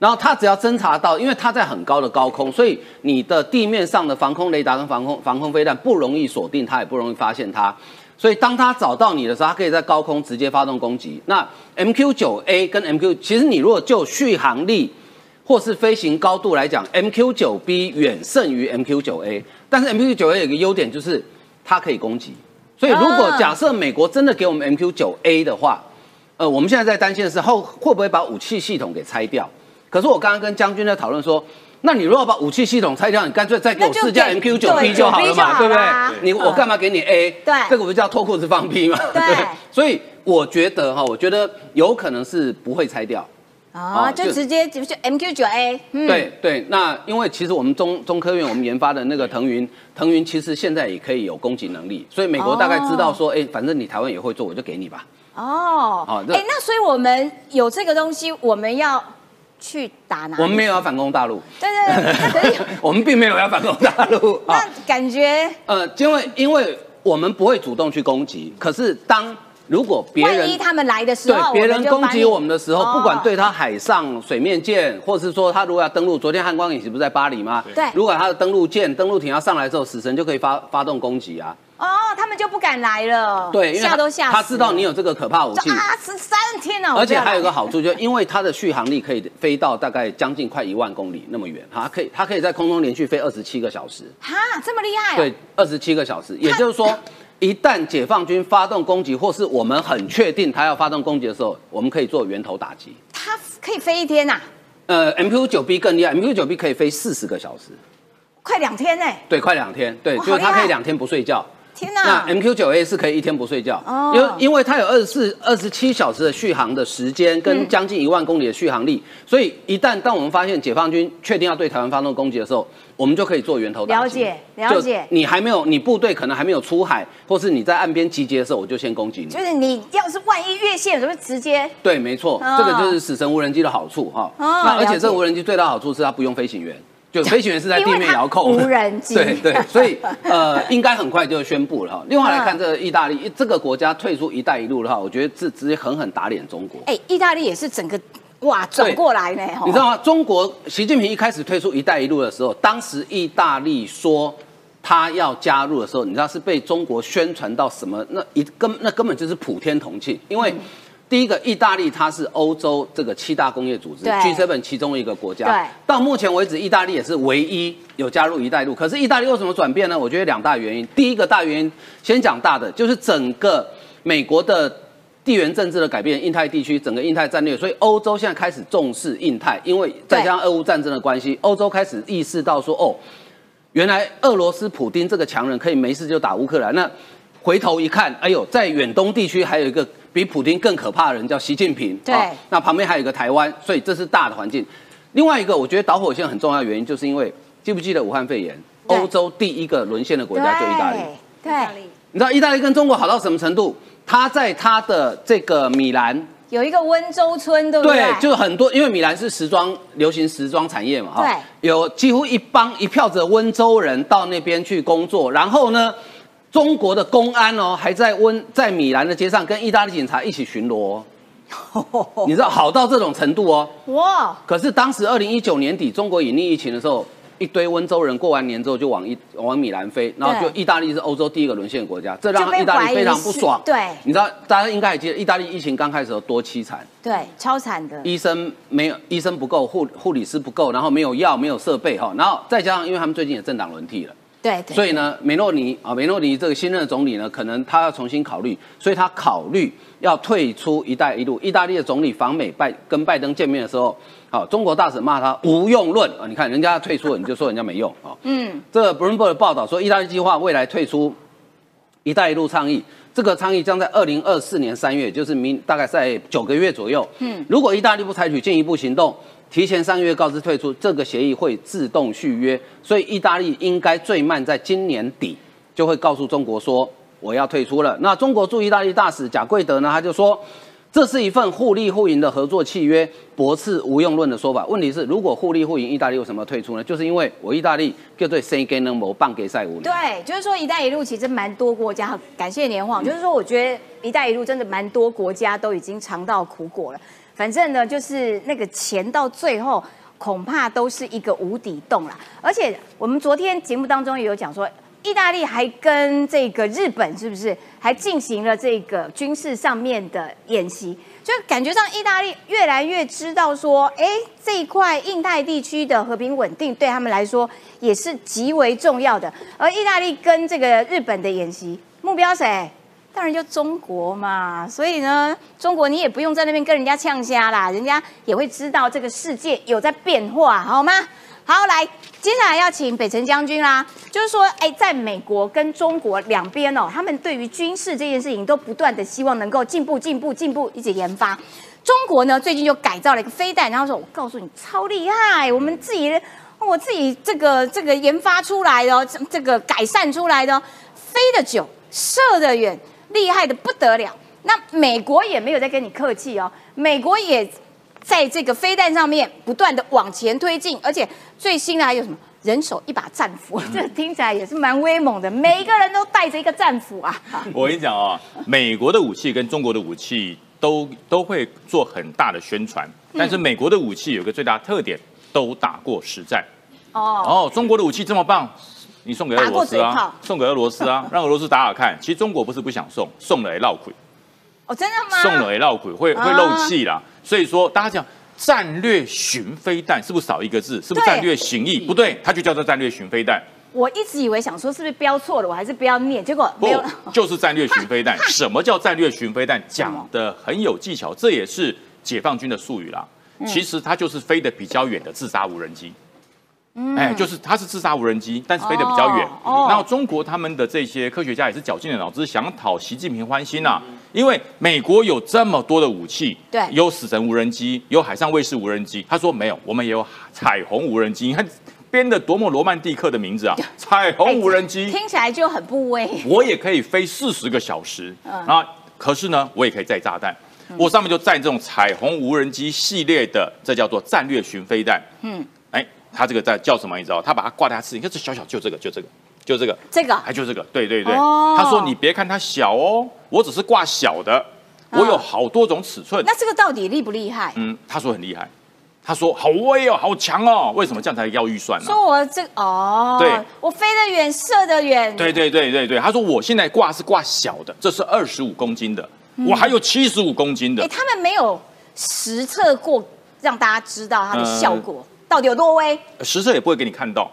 [0.00, 7.74] 然后它只要侦查到，因为它在很高的高空，所以你的地面上的防空雷达跟防空防空飞弹不容易锁定它，也不容易发现它。
[8.18, 11.22] 所以当它找到你的时候，它可以在高空直接发动攻击。
[11.26, 14.92] 那 MQ 九 A 跟 MQ，其实你如果就续航力
[15.44, 19.44] 或是飞行高度来讲，MQ 九 B 远胜于 MQ 九 A。
[19.70, 21.24] 但是 MQ 九 A 有个优点就是
[21.64, 22.34] 它可以攻击。
[22.84, 25.82] 所以如果啊假设美国真的给我们 MQ 九 A 的话，
[26.36, 29.48] 呃，我们现在在担心的是后会不会把武器系统给拆掉？
[29.88, 31.42] 可是我刚刚跟将军在讨论说，
[31.80, 35.82] 那你如果把武器系统拆掉，你干脆再给我四架 MQ 九 P 就好了嘛，对不对？
[36.20, 37.30] 你我干嘛给你 A？
[37.42, 38.98] 对这个不叫脱裤子放屁嘛？
[39.14, 39.22] 对
[39.70, 43.26] 所以我觉得哈，我觉得有可能是不会拆掉。
[43.74, 55.04] 啊，哦就就直接就就 MQ 九 A，嗯，对对，那因为其实我们中中科院我们研发的那个腾云，腾云其实现在也可以有攻击能力，所以美国大概知道说，哎、反正你台湾也会做，我就给你吧。
[55.34, 59.02] 哦，好这哎，那所以我们有这个东西，我们要
[59.58, 60.36] 去打哪？
[60.38, 64.54] 我们没有要反攻大陆，对对对， 我们并没有要反攻大陆 啊。
[64.56, 69.36] 那感觉呃，因为因为我们不会主动去攻击，可是当
[69.66, 72.92] 如果别人万一他们来的时对候，别人攻击我们的时候，哦。
[72.94, 77.64] 不管对他海上水面舰，或是说他如果要登陆，昨天汉光演习不是在巴黎吗？
[77.74, 77.86] 对。
[77.94, 81.56] 如果他的登陆舰、登陆艇要上来之后，死神就可以发发动攻击啊。
[81.76, 81.86] 哦，
[82.16, 85.70] 他们就不敢来了，对，因为他吓都吓他知道你有这个可怕武器。
[86.00, 96.86] 十三天了，而且还有一个好处，就因为它的续航力可以飞到大概将近快一万公里那么远，它可以它可以在空中连续飞二十七个小时，哈，这么厉害、哦，对，二十七个小时，也就是说，
[97.44, 102.96] 一旦解放军发动攻击，或是我们很确定他要发动攻击的时候，我们可以做源头打击。
[103.12, 104.40] 它可以飞一天呐、
[104.86, 107.72] 呃，MQ 九 B 更厉害，MQ 九 B 可以飞四十个小时，
[108.42, 111.44] 快两天呢、对，快两天，对，就是它好厉害可以两天不睡觉。
[111.74, 122.66] 天那！MQ 九 A 是可以一天不睡觉，哦因为因为它有二十四、二十七小时的续航的时间，嗯跟将近一万公里的续航力，所以一旦当我们发现解放军确定要对台湾发动攻击的时候，
[122.96, 124.02] 我们就可以做源头打击。
[124.04, 129.26] 了解了解你还没有，你部队可能还没有出海，或是你在岸边集结的时候，我就先攻击你。
[129.28, 134.30] 就是你要是万一越线，是不是直接对，没错，哦这个就是死神无人机的好处哈。
[134.38, 136.76] 哦那而且这个无人机最大好处是它不用飞行员，
[137.14, 138.50] 就飞行员是在地面遥控。
[138.50, 142.04] 无人机 对对，所以呃，应该很快就宣布了哈。
[142.08, 146.80] 另外来看嗯这个意大利这个国家退出“一带一路”的话，我觉得这直接狠狠打脸中国。
[146.86, 147.98] 哎，意大利也是整个
[148.40, 149.96] 哇转过来呢，吼你知道吗？
[149.98, 154.34] 中国习近平一开始推出“一带一路”的时候，当时意大利说
[154.82, 158.04] 他要加入的时候，你知道是被中国宣传到什么？
[158.10, 160.52] 那一根那根本就是普天同庆，因为。
[161.14, 165.46] 第一个，意大利它是欧洲这个七大工业组织对 G7 其中一个国家。
[165.46, 168.74] 对到目前为止，意大利也是唯一有加入“一带一路”。
[168.74, 169.96] 可是意大利为什么转变呢？
[169.96, 170.84] 我觉得两大原因。
[170.92, 171.70] 第一个大原因，
[172.02, 173.64] 先讲大的，就是整个
[174.02, 174.68] 美国的
[175.24, 182.92] 地缘政治的改变，印太地区整个印太战略，所以欧洲现在开始重视印太，因为再加上俄乌战争的关系，欧洲开始意识到说，哦，
[183.70, 186.74] 原来俄罗斯普丁这个强人可以没事就打乌克兰。
[186.74, 186.90] 那
[187.40, 191.94] 回头一看，哎呦，在远东地区还有一个比普丁更可怕的人，叫习近平。
[191.98, 194.64] 对啊那旁边还有一个台湾，所以这是大的环境。
[195.12, 197.30] 另外一个，我觉得导火线很重要的原因，就是因为
[197.62, 198.58] 记不记得武汉肺炎？
[198.86, 200.98] 欧洲第一个沦陷的国家就意大利。
[201.42, 203.74] 对，对，你知道意大利跟中国好到什么程度？
[204.06, 207.96] 他在他的这个米兰，有一个温州村，对不对？
[207.96, 215.94] 对，就很多，因为米兰是时装流行时装产业嘛，哈对，有几乎一帮一票子的温州人到那边去工作，然后呢，
[216.54, 221.02] 中国的公安哦还在温在米兰的街上跟意大利警察一起巡逻
[221.72, 223.68] 哦、 你知道好到这种程度哦。
[223.86, 227.04] 哇，可是当时二零一九年底中国隐匿疫情的时候，
[227.38, 233.60] 一堆温州人过完年之后就往一往米兰飞，然后就意大利是欧洲第一个沦陷的国家，这让意大利非常不爽。
[233.64, 233.88] 对。
[234.04, 244.14] 你知道大家应该还记得，意大利疫情刚开始有多凄惨，对，超惨的，医生没有医生不够，护护理师不够，然后没有药，没有设备哈，然后再加上因为他们最近也政党轮替了。
[244.44, 251.40] 对对，所以呢，梅诺尼啊，梅诺尼这个新任的总理呢，可能他要重新考虑，所以他考虑要退出“一带一路”。
[251.42, 253.96] 意大利的总理访美拜跟拜登见面的时候，
[254.28, 256.26] 好，中国大使骂他无用论啊！
[256.28, 258.12] 你看人家退出了，你就说人家没用啊。
[258.24, 261.14] 嗯，这个 Bloomberg 的报道说，意大利计划未来退出
[262.04, 262.84] “一带一路”倡议，
[263.14, 267.08] 这个倡议将在二零二四年三月，就是明大概在九个月左右。
[267.20, 269.16] 嗯，如果意大利不采取进一步行动，
[269.54, 275.36] 提前三个月告知退出，这个协议会自动续约，所以意大利应该最慢在今年底
[275.72, 276.90] 就会告诉中国说
[277.20, 277.96] 我要退出了。
[278.00, 280.36] 那中国驻意大利大使贾贵德呢，他就说。
[280.90, 284.64] 这是一份互利互赢的合作契约，驳斥无用论的说法。
[284.66, 286.84] 问题是，如果互利互赢，意大利为什么退出呢？
[286.84, 297.00] 就是因为我意大利就对 C 跟能某棒给赛无对，就是说“一带一路”其实蛮多国家，感谢年晃，就是说我觉得“一带一路”真的蛮多国家都已经尝到苦果了。
[297.34, 299.82] 反正呢，就是那个钱到最后
[300.18, 302.18] 恐怕都是一个无底洞啦。
[302.40, 304.68] 而且我们昨天节目当中也有讲说，
[305.02, 310.96] 意大利还跟这个日本是不是还进行了这个军事上面的演习？
[311.22, 314.06] 就感觉上意大利越来越知道说，哎，
[314.42, 317.48] 这一块印太地区的和平稳定对他们来说
[317.80, 319.32] 也是极为重要的。
[319.56, 322.70] 而意大利跟这个日本的演习目标谁？
[323.14, 324.68] 当然就中国嘛。
[324.68, 330.92] 所以呢，中国你也不用在那边跟人家呛虾啦，人家也会知道这个世界有在变化，好吗？
[331.46, 331.84] 好，来，
[332.22, 333.84] 接下来要请北辰将军啦。
[334.10, 341.38] 就是说，哎，在美国跟中国两边哦，他们对于军事这件事情都不断的希望能够进步、进步、进步，一直研发。
[341.84, 346.10] 中国呢，最近就改造了一个飞弹，然后说：“我告诉你，超厉害，我们自己，
[346.58, 350.58] 我自己这个这个研发出来的，这这个改善出来的，
[350.94, 352.78] 飞得久，射得远，
[353.14, 357.48] 厉害的不得了。”那美国也没有在跟你客气哦，美国也
[358.02, 361.08] 在这个飞弹上面不断的往前推进，而且
[361.38, 362.16] 最新的还有什么？
[362.42, 365.30] 人手一把战斧， 这听起来也是蛮威猛的。
[365.30, 367.18] 每一个人都带着一个战斧啊！
[367.54, 372.86] 我跟你讲啊，美国的武器跟中国的武器都都会做很大的宣传，
[373.16, 375.00] 但是美国的武器有个最大特点，
[375.32, 376.44] 都打过实战。
[376.92, 378.46] 哦，哦，中国的武器这么棒，
[379.04, 381.96] 你送给俄罗斯啊，送给俄罗斯啊，让俄罗斯打打看。
[382.00, 383.92] 其实中国不是不想送，送了也闹鬼，
[384.66, 385.22] 哦，真的吗？
[385.22, 387.00] 送了也闹鬼，会会漏气啦。
[387.22, 390.80] 所以说，大家讲战略巡飞弹是不是少一个字？
[390.82, 391.86] 是不是战略巡弋？
[391.86, 393.42] 不对，它就叫做战略巡飞弹。
[393.72, 396.66] 我一直以为想说是不是标错了，我还是不要念，结果不。
[397.12, 398.16] 就是战略巡飞弹。
[398.28, 399.62] 什么叫战略巡飞弹？
[399.68, 403.06] 讲的很有技巧，这也是解放军的术语啦。
[403.46, 405.92] 其实它就是飞得比较远的自杀无人机。
[406.96, 409.28] 哎，就是它是自杀无人机，但是飞得比较远。
[409.44, 413.80] 然后中国他们的这些科学家也是绞尽了脑汁，想讨习近平欢心啊。
[414.12, 419.04] 因为美国有这么多的武器，对有死神无人机，有海上卫士无人机。
[419.08, 421.28] 他说没有，我们也有彩虹无人机。
[421.28, 421.46] 你看
[421.90, 423.56] 编的多么罗曼蒂克的名字啊！
[423.76, 424.90] 彩虹无人机。
[424.90, 426.08] 听起来就很不威。
[426.26, 428.66] 我也可以飞四十个小时，嗯啊，
[428.98, 430.36] 可是呢，我也可以载炸弹。
[430.76, 435.00] 我上面就载这种彩虹无人机系列的，这叫做战略巡飞弹。
[435.22, 435.44] 嗯，
[436.14, 436.96] 哎，它这个在叫什么？
[436.96, 437.20] 你知道？
[437.20, 439.08] 他把它挂在他刺，你看这小小就这个，就这个，
[439.44, 441.14] 就这个，这个还就这个，对对对。
[441.14, 444.44] 哦他说你别看它小哦，我只是挂小的，
[444.90, 446.22] 嗯我有好多种尺寸。
[446.26, 447.52] 那这个到底厉不厉害？
[447.56, 448.48] 嗯，他说很厉害，
[449.04, 450.72] 他说好威哦，好强哦。
[450.74, 451.86] 为什么这样才要预算呢？
[451.86, 459.08] 说我这哦，对我飞得远，射得远，对对对对对，他说我现在挂是挂小的，这是二十五公斤的，
[459.48, 460.88] 我还有七十五公斤的哎，。
[460.88, 461.60] 他们没有
[461.94, 463.04] 实测过，
[463.40, 465.98] 让大家知道它的呃效果到底有多威。
[466.20, 467.28] 实测也不会给你看到，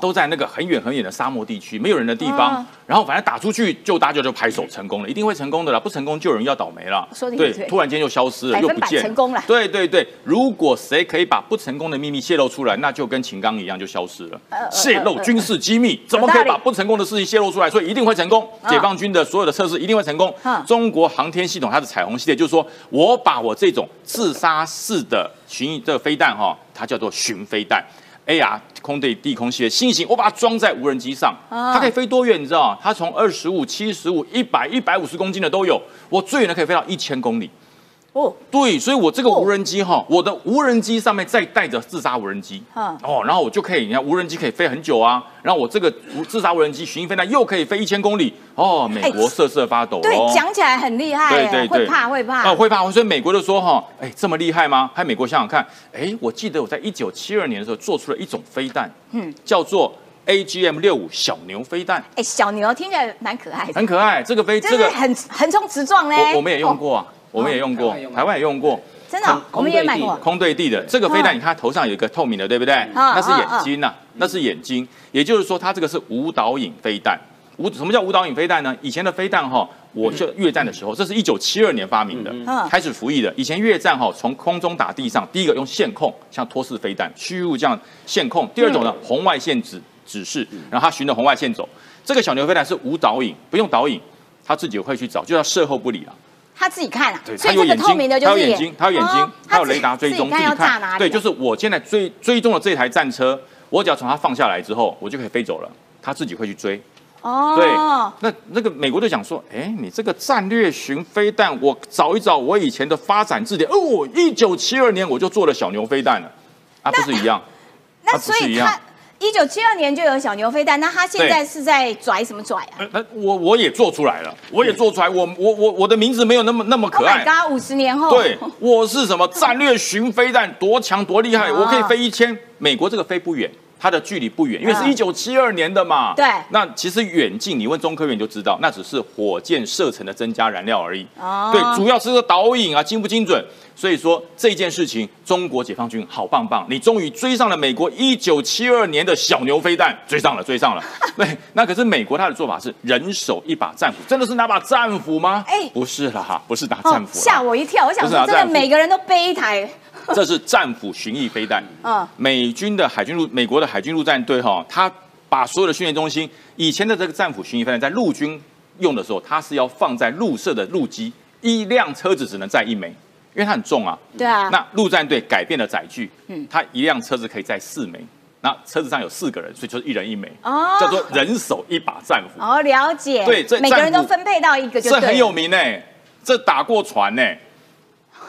[0.00, 2.56] 都在那个很远很远的沙漠地区，没有人的地方。
[2.56, 7.08] 嗯然后反正打出去就大家就拍手成功了，一定会成功的啦，不成功就有人要倒霉了。
[7.38, 14.40] 对突然间就消失了，又不见成功了对对对，如果谁可以把不成功的秘密泄露出来，那就跟秦刚一样就消失了。
[14.72, 17.70] 泄露军事机密，怎么可以把不成功的事情泄露出来？
[17.70, 18.42] 所以一定会成功。
[18.64, 20.60] 嗯解放军的所有的测试一定会成功嗯。
[20.66, 27.84] 中国航天系统它的彩虹系列就是说我把我这种自杀式的巡弋这个飞弹哈，它叫做巡飞弹。
[28.30, 32.40] AR 空对地空系列新型，我把它装在无人机上，啊它可以飞多远？
[32.40, 32.78] 你知道？
[32.80, 37.50] 它从二十五、七十五、一百、一百五十公斤的都有，我最远的可以飞到一千公里。
[38.12, 50.28] 哦，对，所以我这个哦无人机哈，我的无人机上面再带着自杀无人机，嗯哦，然后我就可以，你看无人机可以飞很久啊，然后我这个无自杀无人机巡弋飞弹又可以飞一千公里，哦，美国瑟瑟发抖对，哦。
[50.34, 52.56] 讲起来很厉害耶，对对对，会怕会怕哦，。
[52.56, 52.90] 会怕。
[52.90, 54.90] 所以美国就说哈，哎，这么厉害吗？
[54.92, 59.92] 还美国想想看，哎，我记得我在一九七二年的时候做出了一种飞弹，嗯叫做
[60.26, 64.20] AGM 六五小牛飞弹，哎，小牛听起来蛮可爱的，很可爱。
[64.20, 66.32] 这个飞就是这个很横冲直撞嘞。
[66.32, 70.16] 我我们也用过啊，我们也用过台湾也用，过真的哦，我们也买过。
[70.16, 72.86] 空对地的这个飞弹，你看它头上有一个透明的，对不对？
[72.94, 74.86] 那是眼睛呐，那是眼睛。
[75.12, 77.18] 也就是说，它这个是无导引飞弹。
[77.56, 78.74] 无什么叫无导引飞弹呢？
[78.80, 83.30] 以前的飞弹哈，我就越战的时候，这是一九七二年发明的嗯，开始服役的。
[83.36, 88.48] 以前越战哈，从空中打地上，第一个用线控，像托式飞弹，虚入这样线控。
[88.54, 91.68] 第二种呢，红外线指指示，然后它循着红外线走。
[92.02, 94.00] 这个小牛飞弹是无导引，不用导引，
[94.42, 96.14] 它自己会去找，就叫射后不理了。
[96.60, 97.20] 他自己看啊。
[97.24, 100.98] 对，，所以这个透明的就是它有眼睛，他有眼睛哦，它有雷达追踪，自己看。
[100.98, 103.40] 对，就是我现在追追踪了这台战车，
[103.70, 105.70] 我只要从它放下来之后，我就可以飞走了，
[106.02, 106.78] 他自己会去追。
[107.22, 116.30] 哦，对，那那个美国就讲说，哎，你这个战略巡飞弹，我找一找我以前的发展字典，哦，一九七二年我就做了小牛飞弹了，
[116.82, 117.42] 啊，不是一样？
[118.04, 118.66] 那它不是一样。
[118.66, 118.80] 所以他
[119.20, 127.24] 一九七二年就有小牛飞弹，那他现在是在拽什么拽啊呃那我我也做出来了，我也做出来，我我我我的名字没有那么那么可？Oh 爱 my。
[127.44, 127.52] god！
[127.52, 132.36] 五十年后，对，我是什么战略巡飞弹，多强多厉害， 啊我可以飞一千。
[132.56, 136.14] 美国这个飞不远，它的距离不远，因为是嗯一九七二年的嘛。
[136.14, 141.06] 对那其实远近，你问中科院就知道，那只是火箭射程的增加燃料而已。
[141.20, 143.44] 哦对，主要是个导引啊，精不精准。
[143.80, 150.84] 所以说这件事情，中国解放军好棒棒，你终于追上了美国一九七二年的小牛飞弹，追上了，追上了。
[151.16, 155.42] 对，那可是美国他的做法是人手一把战斧，真的是拿把战斧吗？
[155.48, 157.86] 哎不是啦，不是拿哦战斧啦，吓我一跳！
[157.86, 159.66] 我想说，真的每个人都背一台，
[160.08, 161.64] 这是战斧巡弋飞弹。
[161.82, 164.92] 嗯美军的海军陆美国的海军陆战队哈，他
[165.30, 168.38] 把所有的训练中心，以前的这个战斧巡弋飞弹在陆军
[168.80, 171.10] 用的时候，它是要放在陆射的陆基，
[171.40, 172.94] 一辆车子只能载一枚，
[173.34, 173.98] 因为它很重啊。
[174.16, 176.46] 对啊，那陆战队改变了载具，嗯。
[176.50, 178.04] 它一辆车子可以载四枚，
[178.40, 180.76] 那车子上有四个人，所以就是一人一枚，哦。
[180.80, 182.42] 叫做人手一把战斧。
[182.42, 185.56] 哦，了解，对这每个人都分配到一个就，这很有名呢、
[186.24, 187.22] 这打过船呢、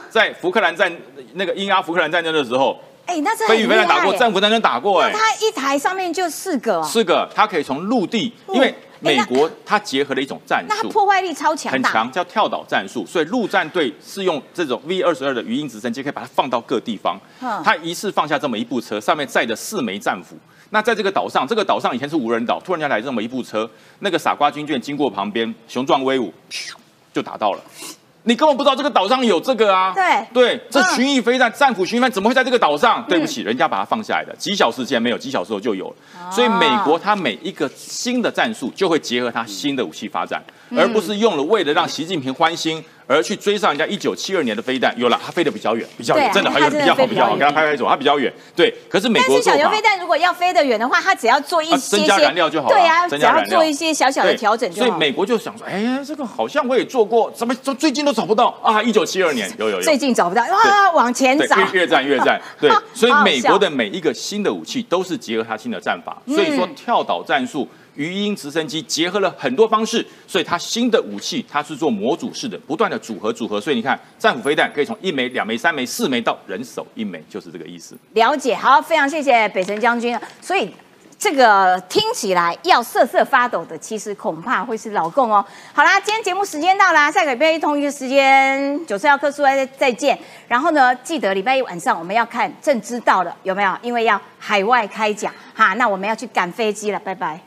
[0.09, 0.91] 在福克兰战
[1.33, 10.89] 那个英阿福克兰战争的时候，哎，那这很飞鱼飞弹打过，战斧战争打过、哎，那它一台上面就四个哦，四个，它可以从陆地，因为美国它结合了一种战术那它。
[10.89, 17.61] 破坏力超强，很强，叫跳岛战术，所以陆战队是用这种 V 二十二的鱼鹰直升机，可以把它放到各地方嗯。
[17.63, 20.37] 它一次放下这么一部车，上面载着四枚战斧。
[20.69, 26.33] 那在这个岛上，这个岛上以前是无人岛，突然间来这么一部车，那个傻瓜军舰经过旁边，雄壮威武，
[27.11, 27.61] 就打到了。
[28.23, 29.93] 你根本不知道这个岛上有这个啊。
[29.93, 33.03] 对对，这嗯巡弋飞弹、战斧巡弋飞弹怎么会在这个岛上？
[33.07, 35.95] 对不起，人家把它放下来的，几小时前没有，几小时后就有了。
[36.31, 40.41] 所以美国它每一个新的战术就会结合它新的武器发展，
[40.77, 44.93] 而不是用了为了让习近平欢心而去追上人家一九七二年的飞弹。
[44.97, 48.31] 有了，它飞得比较远，比较远，真的还有比较好，比较好，给它拍拍手，它比较远。
[48.55, 54.87] 对，可是美但是国小牛飞弹如果要飞得远的话，它只要做一啊些些增加燃料就好了对啊，只要增加燃料做一些小小的调整就好。
[54.87, 58.81] 所以美国就想说，哎，这个好像我也做过，怎么最近都找不到啊？
[58.81, 61.57] 一九七二年有有有，最近找不到，啊，往前对，找。
[61.57, 67.67] 越越战越战，对， 所以美国的每一个新的武器都是结合它新的战法，所以说嗯跳岛战术。
[67.95, 73.59] 鱼鹰直升机结合了很多方式，所以它新的武器它是做模组式的，不断的组合组合。
[73.59, 77.95] 所以你看，战斧飞弹可以从一枚、两枚、三枚、四枚到人手一枚，就是这个意思。
[78.13, 80.17] 了解，好，非常谢谢北辰将军。
[80.41, 80.69] 所以
[81.21, 85.45] 这个听起来要瑟瑟发抖的，其实恐怕会是老公哦。
[85.71, 90.17] 好啦，今天节目时间到啦，下个礼拜一同一个时间九次要客诉再再见。
[90.47, 93.71] 然后呢，记得礼拜一晚上我们要看《正知道》了，有没有？
[93.83, 97.39] 因为要海外开讲哈，那我们要去赶飞机了，拜拜。